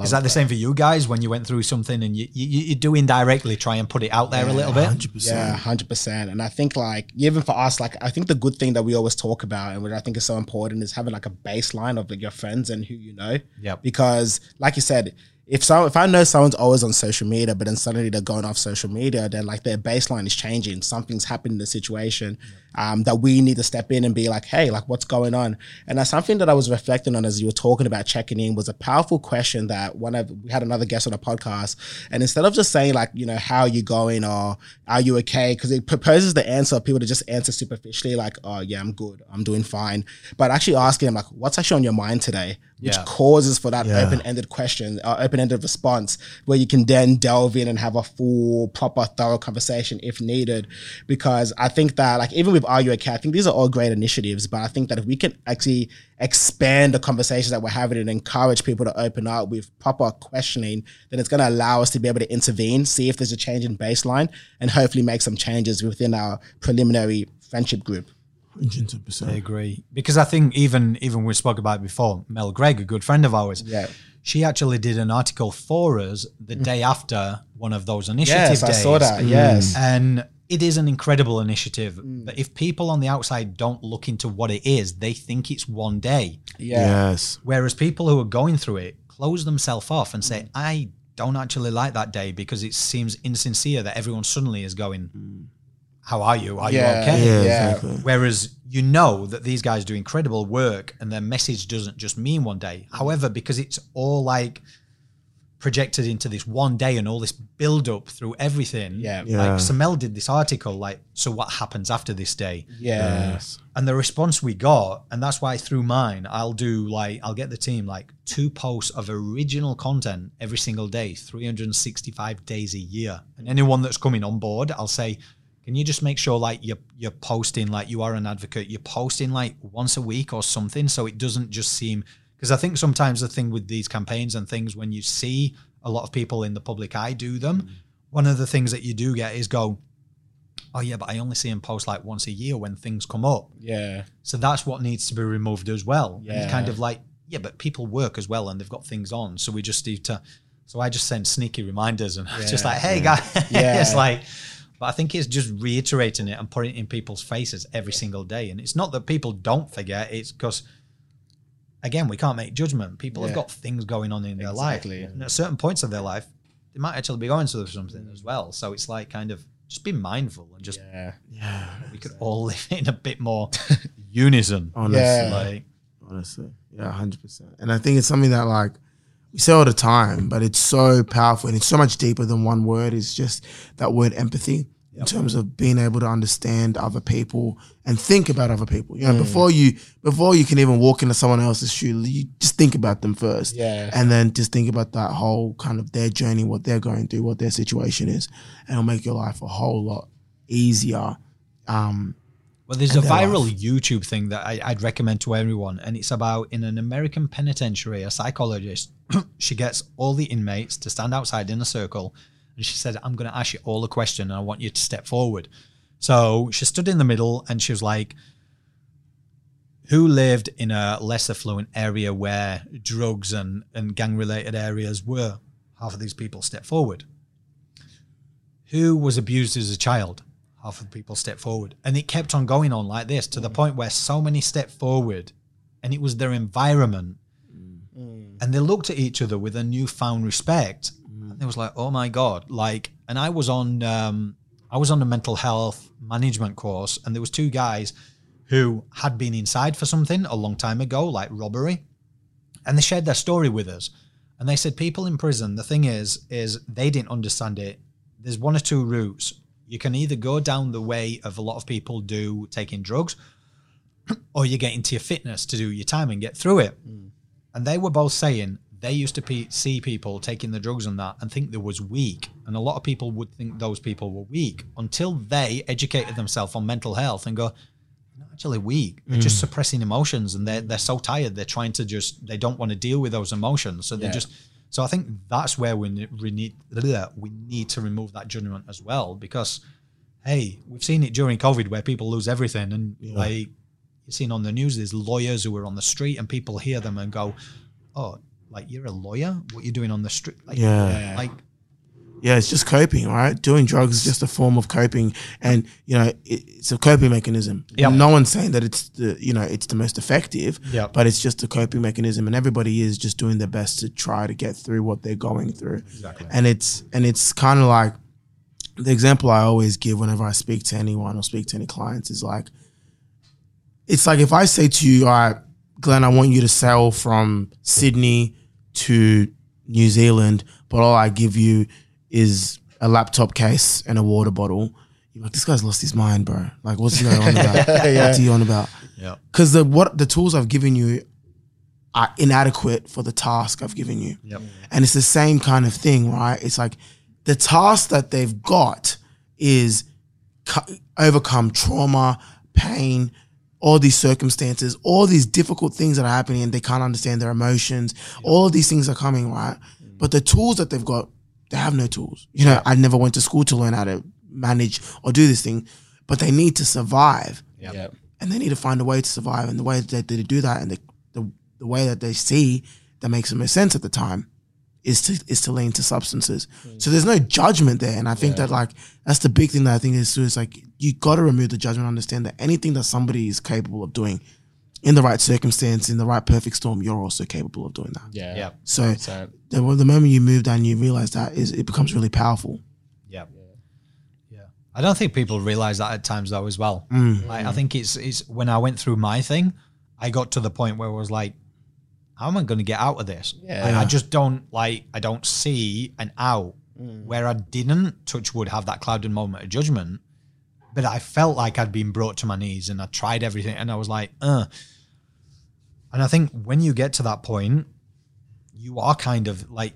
[0.04, 2.46] Is that the same for you guys when you went through something and you, you,
[2.70, 4.86] you do indirectly try and put it out there a little bit?
[4.86, 6.30] hundred Yeah, hundred percent.
[6.30, 8.94] And I think like even for us, like I think the good thing that we
[8.94, 12.00] always talk about and what I think is so important is having like a baseline
[12.00, 13.38] of like your friends and who you know.
[13.60, 13.78] Yeah.
[13.78, 15.16] Because like you said,
[15.50, 18.46] if so if I know someone's always on social media, but then suddenly they're going
[18.46, 20.84] off social media, then like their baseline is changing.
[20.84, 22.38] Something's happened in the situation
[22.76, 25.58] um, that we need to step in and be like, hey, like what's going on?
[25.88, 28.56] And that's something that I was reflecting on as you were talking about checking in
[28.56, 31.76] was a powerful question that one of we had another guest on a podcast,
[32.12, 34.58] and instead of just saying like, you know, how are you going or
[34.88, 35.54] are you okay?
[35.54, 38.94] Because it proposes the answer of people to just answer superficially, like, oh yeah, I'm
[38.94, 40.06] good, I'm doing fine.
[40.38, 42.58] But actually asking them like, what's actually on your mind today?
[42.82, 43.04] Which Yeah.
[43.06, 44.00] causes for that Yeah.
[44.00, 48.70] open-ended question, uh, open-ended response, where you can then delve in and have a full,
[48.70, 50.66] proper, thorough conversation if needed.
[51.06, 53.70] Because I think that, like, even with Are You Okay, I think these are all
[53.70, 55.90] great initiatives, but I think that if we can actually
[56.20, 60.84] expand the conversations that we're having and encourage people to open up with proper questioning,
[61.10, 63.38] then it's going to allow us to be able to intervene, see if there's a
[63.38, 64.30] change in baseline,
[64.60, 68.10] and hopefully make some changes within our preliminary friendship group.
[68.60, 69.30] 110%.
[69.30, 72.26] I agree because I think even even we spoke about it before.
[72.28, 73.88] Mel Greig, a good friend of ours, Yeah.
[74.22, 78.64] she actually did an article for us the day after one of those initiative Yes,
[78.64, 79.24] I saw that.
[79.24, 79.76] Yes.
[79.78, 81.94] And it is an incredible initiative.
[81.96, 82.26] Mm.
[82.26, 85.68] But if people on the outside don't look into what it is, they think it's
[85.68, 86.40] one day.
[86.58, 87.10] Yeah.
[87.12, 87.40] Yes.
[87.44, 90.50] Whereas people who are going through it close themselves off and say, mm.
[90.56, 95.10] I don't actually like that day because it seems insincere that everyone suddenly is going,
[95.16, 95.46] mm.
[96.02, 96.58] How are you?
[96.58, 96.96] Are Yeah.
[96.96, 97.26] you okay?
[97.26, 97.70] Yeah, Yeah.
[97.76, 97.98] exactly.
[98.02, 102.44] Whereas you know that these guys do incredible work and their message doesn't just mean
[102.44, 102.88] one day.
[102.92, 104.64] However, because it's all like
[105.60, 108.96] projected into this one day and all this build up through everything.
[108.96, 109.24] Yeah.
[109.26, 109.52] Yeah.
[109.52, 112.66] Like Samel did this article, like, so what happens after this day?
[112.80, 113.32] Yeah.
[113.32, 113.60] Yes.
[113.76, 117.50] And the response we got, and that's why through mine, I'll do like I'll get
[117.50, 123.22] the team like two posts of original content every single day, 365 days a year.
[123.38, 125.20] And anyone that's coming on board, I'll say,
[125.66, 128.80] can you just make sure like you're you're posting like you are an advocate, you're
[128.80, 132.04] posting like once a week or something, so it doesn't just seem
[132.40, 135.92] because I think sometimes the thing with these campaigns and things when you see a
[135.92, 137.70] lot of people in the public eye do them, mm.
[138.12, 139.78] one of the things that you do get is go,
[140.74, 143.26] oh yeah, but I only see him post like once a year when things come
[143.26, 143.50] up.
[143.60, 144.04] Yeah.
[144.24, 146.16] So that's what needs to be removed as well.
[146.16, 146.44] And Yeah.
[146.44, 149.38] it's kind of like, yeah, but people work as well and they've got things on.
[149.38, 150.22] So we just need to.
[150.66, 153.20] So I just send sneaky reminders and it's just like, hey guys,
[153.50, 153.82] Yeah.
[153.82, 154.22] it's like.
[154.80, 158.24] But I think it's just reiterating it and putting it in people's faces every single
[158.24, 158.50] day.
[158.50, 160.64] And it's not that people don't forget; it's because,
[161.84, 163.00] again, we can't make judgment.
[163.00, 165.04] People have got things going on in their life, Exactly.
[165.04, 166.26] and at certain points of their life,
[166.74, 168.52] they might actually be going through something as well.
[168.52, 171.14] So it's like kind of just be mindful and just Yeah.
[171.30, 171.70] Yeah.
[171.92, 173.50] we could all live in a bit more
[174.10, 174.72] unison.
[174.76, 175.02] Honestly.
[175.02, 175.30] Yeah.
[175.32, 175.64] Like,
[176.10, 176.50] Honestly.
[176.72, 177.56] Yeah, hundred percent.
[177.60, 178.72] And I think it's something that like
[179.32, 182.44] we say all the time, but it's so powerful and it's so much deeper than
[182.44, 182.94] one word.
[182.96, 183.46] It's just
[183.78, 184.66] that word empathy
[185.00, 188.98] in terms of being able to understand other people and think about other people.
[188.98, 192.58] You know, before you before you can even walk into someone else's shoe, you just
[192.58, 193.56] think about them first.
[193.56, 193.90] Yeah.
[193.94, 197.24] And then just think about that whole kind of their journey, what they're going through,
[197.24, 198.28] what their situation is.
[198.68, 200.10] And it'll make your life a whole lot
[200.50, 201.16] easier.
[201.68, 202.16] Um
[202.68, 203.56] Well, there's a viral life.
[203.56, 208.04] YouTube thing that I, I'd recommend to everyone, and it's about in an American penitentiary,
[208.04, 208.92] a psychologist.
[209.38, 212.14] she gets all the inmates to stand outside in a circle,
[212.60, 214.70] and she said, "I'm going to ask you all a question, and I want you
[214.70, 215.48] to step forward."
[216.00, 218.16] So she stood in the middle, and she was like,
[219.90, 225.40] "Who lived in a less affluent area where drugs and and gang related areas were?"
[225.80, 227.06] Half of these people step forward.
[228.72, 230.24] Who was abused as a child?
[230.64, 231.76] half of the people stepped forward.
[231.84, 234.72] And it kept on going on like this to the point where so many stepped
[234.72, 235.32] forward
[235.82, 237.18] and it was their environment.
[237.58, 238.42] Mm.
[238.42, 240.92] And they looked at each other with a newfound respect.
[241.40, 242.52] And it was like, oh my God.
[242.52, 244.36] Like, and I was on um
[244.70, 247.94] I was on a mental health management course, and there was two guys
[248.50, 251.86] who had been inside for something a long time ago, like robbery.
[252.66, 253.90] And they shared their story with us.
[254.38, 257.80] And they said people in prison, the thing is, is they didn't understand it.
[258.20, 259.34] There's one or two routes.
[259.66, 263.16] You can either go down the way of a lot of people do taking drugs,
[264.34, 266.78] or you get into your fitness to do your time and get through it.
[267.54, 270.98] And they were both saying they used to pe- see people taking the drugs and
[271.00, 272.30] that and think they was weak.
[272.46, 276.56] And a lot of people would think those people were weak until they educated themselves
[276.56, 279.02] on mental health and go, they're not actually weak.
[279.06, 279.42] They're just mm.
[279.42, 281.36] suppressing emotions and they're, they're so tired.
[281.36, 283.86] They're trying to just, they don't want to deal with those emotions.
[283.88, 284.12] So they Yeah.
[284.12, 284.32] just,
[284.70, 286.56] so I think that's where we we need,
[287.18, 289.62] we need to remove that judgment as well because,
[290.24, 293.48] hey, we've seen it during COVID where people lose everything and like,
[294.06, 296.80] you're seeing on the news, there's lawyers who are on the street and people hear
[296.80, 297.34] them and go,
[297.96, 298.20] oh,
[298.50, 299.34] like you're a lawyer?
[299.54, 300.38] What you're doing on the street?
[300.46, 301.14] Like, Yeah.
[301.18, 301.32] like
[302.22, 303.42] Yeah, it's just coping, right?
[303.42, 307.12] Doing drugs is just a form of coping, and you know, it, it's a coping
[307.12, 307.66] mechanism.
[307.78, 307.94] Yep.
[307.94, 310.92] No one's saying that it's the you know it's the most effective, Yep.
[310.92, 314.28] but it's just a coping mechanism, and everybody is just doing their best to try
[314.28, 315.78] to get through what they're going through.
[315.78, 316.28] Exactly.
[316.30, 317.94] And it's and it's kind of like
[318.76, 322.10] the example I always give whenever I speak to anyone or speak to any clients
[322.12, 322.48] is like,
[323.88, 325.38] it's like if I say to you, all right,
[325.80, 328.36] Glenn, I want you to sail from Sydney
[328.76, 329.32] to
[329.68, 331.68] New Zealand, but all I give you
[332.10, 334.74] is a laptop case and a water bottle.
[335.14, 336.48] You're like, this guy's lost his mind, bro.
[336.64, 337.68] Like, what's he going on about?
[337.68, 338.70] What's he on about?
[338.98, 341.04] yeah, Because the what the tools I've given you
[341.96, 344.18] are inadequate for the task I've given you.
[344.24, 346.42] yep, And it's the same kind of thing, right?
[346.44, 346.78] It's like
[347.24, 348.98] the task that they've got
[349.38, 349.86] is
[350.46, 350.66] co-
[350.98, 352.20] overcome trauma,
[352.54, 353.12] pain,
[353.60, 357.32] all these circumstances, all these difficult things that are happening and they can't understand their
[357.32, 357.94] emotions.
[358.24, 359.58] All of these things are coming, right?
[359.98, 361.10] But the tools that they've got,
[361.52, 362.28] they have no tools.
[362.32, 365.42] You know, I never went to school to learn how to manage or do this
[365.42, 365.68] thing,
[366.08, 367.44] but they need to survive.
[367.60, 367.72] Yeah.
[368.22, 369.50] and they need to find a way to survive.
[369.50, 370.80] And the way that they do that, and the
[371.14, 372.64] the, the way that they see
[373.02, 374.30] that makes the most sense at the time,
[374.90, 376.48] is to is to lean to substances.
[376.80, 378.72] So there's no judgment there, and I think that like
[379.06, 381.50] that's the big thing that I think is too is like you got to remove
[381.50, 384.22] the judgment, understand that anything that somebody is capable of doing.
[384.82, 388.08] In the right circumstance, in the right perfect storm, you're also capable of doing that.
[388.14, 388.34] Yeah.
[388.38, 388.52] Yeah.
[388.64, 392.08] So So the, the moment you move down, you realize that is it becomes really
[392.08, 392.62] powerful.
[393.10, 393.26] Yeah.
[394.30, 394.46] Yeah.
[394.74, 396.88] I don't think people realize that at times though as well.
[396.94, 397.28] Mm.
[397.28, 399.52] Like, I think it's it's when I went through my thing,
[400.00, 401.34] I got to the point where I was like,
[402.20, 403.34] how am I going to get out of this?
[403.42, 403.64] Yeah.
[403.64, 408.48] Like, I just don't like I don't see an out where I didn't touch wood
[408.50, 410.02] have that clouded moment of judgment,
[410.74, 413.72] but I felt like I'd been brought to my knees and I tried everything and
[413.72, 414.46] I was like, uh.
[415.92, 417.68] And I think when you get to that point,
[418.54, 419.74] you are kind of like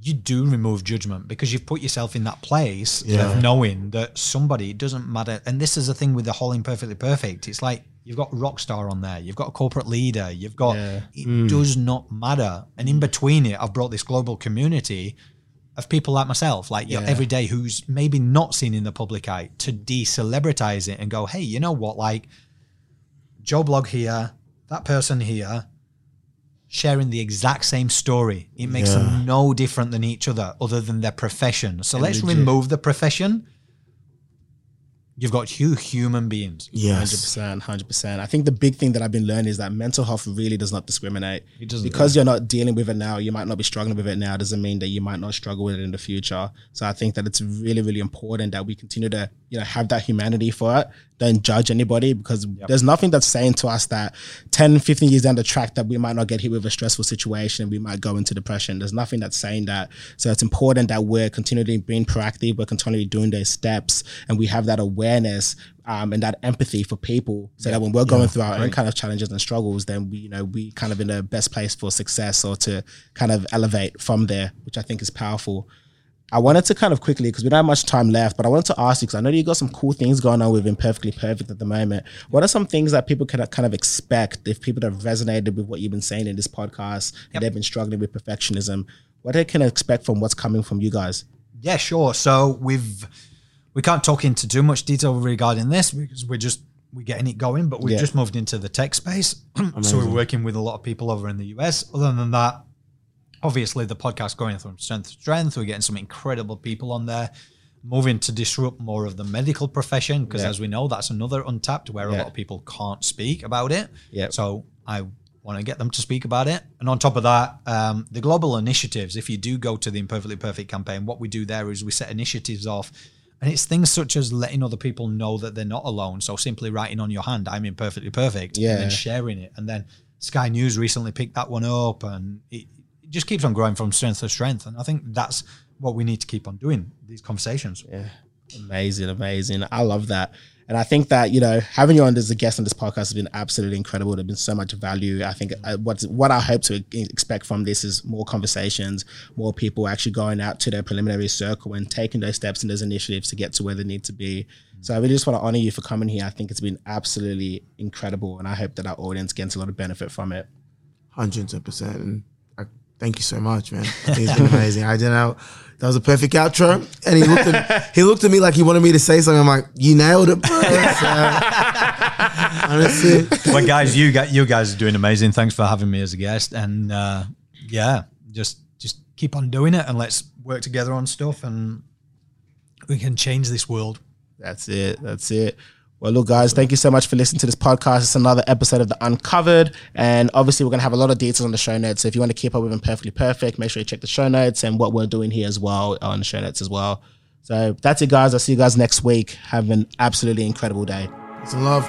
[0.00, 3.32] you do remove judgment because you've put yourself in that place Yeah.
[3.32, 6.94] of knowing that somebody doesn't matter and this is the thing with the whole imperfectly
[6.94, 10.76] perfect it's like you've got rockstar on there you've got a corporate leader you've got
[10.76, 11.00] Yeah.
[11.14, 11.46] it hmm.
[11.46, 13.00] does not matter and in hmm.
[13.00, 15.16] between it i've brought this global community
[15.76, 17.08] of people like myself like your Yeah.
[17.08, 21.40] everyday who's maybe not seen in the public eye to de-celebritize it and go hey
[21.40, 22.28] you know what like
[23.42, 24.32] joe blog here
[24.68, 25.66] that person here
[26.74, 28.48] sharing the exact same story.
[28.56, 28.98] It makes Yeah.
[28.98, 31.84] them no different than each other, other than their profession.
[31.84, 32.38] So let's legit.
[32.38, 33.46] remove the profession.
[35.16, 36.68] You've got two human beings.
[36.72, 37.14] Yes.
[37.36, 37.60] 100%.
[37.62, 38.20] hundred percent.
[38.20, 40.72] I think the big thing that I've been learning is that mental health really does
[40.72, 41.44] not discriminate.
[41.60, 41.88] It doesn't.
[41.88, 44.36] because you're not dealing with it now, you might not be struggling with it now.
[44.36, 46.50] Doesn't mean that you might not struggle with it in the future.
[46.72, 49.88] So I think that it's really, really important that we continue to, you know, have
[49.90, 50.88] that humanity for it.
[51.18, 54.14] Don't judge anybody because there's nothing that's saying to us that
[54.50, 57.04] 10, 15 years down the track that we might not get hit with a stressful
[57.04, 58.80] situation, we might go into depression.
[58.80, 59.90] There's nothing that's saying that.
[60.16, 64.46] So it's important that we're continually being proactive, we're continually doing those steps, and we
[64.46, 65.54] have that awareness
[65.86, 68.88] um, and that empathy for people, so that when we're going through our own kind
[68.88, 71.74] of challenges and struggles, then we, you know, we kind of in the best place
[71.74, 75.68] for success or to kind of elevate from there, which I think is powerful.
[76.32, 78.48] I wanted to kind of quickly because we don't have much time left, but I
[78.48, 80.66] wanted to ask you because I know you got some cool things going on with
[80.66, 82.06] Imperfectly Perfect at the moment.
[82.30, 85.66] What are some things that people can kind of expect if people have resonated with
[85.66, 88.86] what you've been saying in this podcast and they've been struggling with perfectionism?
[89.22, 91.24] What they can expect from what's coming from you guys?
[91.60, 92.14] Yeah, sure.
[92.14, 93.06] So we've
[93.74, 96.60] we can't talk into too much detail regarding this because we're just
[96.92, 97.98] we're getting it going, but we've Yeah.
[98.00, 99.36] just moved into the tech space.
[99.82, 101.84] so we're working with a lot of people over in the US.
[101.94, 102.62] Other than that,
[103.44, 105.56] obviously the podcast going from strength to strength.
[105.56, 107.30] We're getting some incredible people on there.
[107.86, 110.48] Moving to disrupt more of the medical profession because, Yeah.
[110.48, 113.90] as we know, that's another untapped where a lot of people can't speak about it.
[114.10, 114.28] Yeah.
[114.30, 115.02] So I
[115.42, 116.62] want to get them to speak about it.
[116.80, 119.16] And on top of that, um, the global initiatives.
[119.16, 121.92] If you do go to the Imperfectly Perfect campaign, what we do there is we
[121.92, 122.90] set initiatives off.
[123.42, 126.22] And it's things such as letting other people know that they're not alone.
[126.22, 128.56] So simply writing on your hand, I'm imperfectly perfect.
[128.56, 128.70] Yeah.
[128.70, 129.52] And then sharing it.
[129.56, 129.84] And then
[130.20, 132.02] Sky News recently picked that one up.
[132.02, 132.64] And it
[133.10, 134.66] just keeps on growing from strength to strength.
[134.66, 135.44] And I think that's
[135.78, 137.84] what we need to keep on doing, these conversations.
[137.90, 138.08] Yeah.
[138.56, 139.64] Amazing, amazing.
[139.70, 140.32] I love that.
[140.66, 142.96] And I think that, you know, having you on as a guest on this podcast
[142.96, 144.16] has been absolutely incredible.
[144.16, 145.22] There's been so much value.
[145.22, 149.04] I think uh, what, what I hope to expect from this is more conversations,
[149.36, 152.80] more people actually going out to their preliminary circle and taking those steps and those
[152.80, 154.46] initiatives to get to where they need to be.
[154.80, 156.24] So I really just want to honor you for coming here.
[156.24, 158.38] I think it's been absolutely incredible.
[158.38, 160.46] And I hope that our audience gets a lot of benefit from it.
[161.10, 162.24] Hundreds of percent.
[163.04, 163.84] And I, thank you so much, man.
[164.06, 164.84] It's been amazing.
[164.84, 165.36] I didn't know
[165.78, 166.76] that was a perfect outro.
[167.06, 169.40] And he looked at he looked at me like he wanted me to say something.
[169.40, 170.60] I'm like, you nailed it, bro.
[170.62, 171.06] So,
[172.68, 173.52] honestly.
[173.52, 175.32] well, guys, you guys, you guys are doing amazing.
[175.32, 177.24] Thanks for having me as a guest, and uh,
[177.68, 181.82] yeah, just just keep on doing it, and let's work together on stuff, and
[182.88, 184.00] we can change this world.
[184.38, 185.02] That's it.
[185.02, 185.56] That's it.
[186.04, 188.00] Well, look, guys, thank you so much for listening to this podcast.
[188.00, 189.74] It's another episode of The Uncovered.
[189.94, 192.02] And obviously, we're going to have a lot of details on the show notes.
[192.02, 194.06] So if you want to keep up with Imperfectly Perfect, make sure you check the
[194.06, 197.00] show notes and what we're doing here as well on the show notes as well.
[197.40, 198.34] So that's it, guys.
[198.34, 199.30] I'll see you guys next week.
[199.46, 201.08] Have an absolutely incredible day.
[201.40, 201.88] It's love.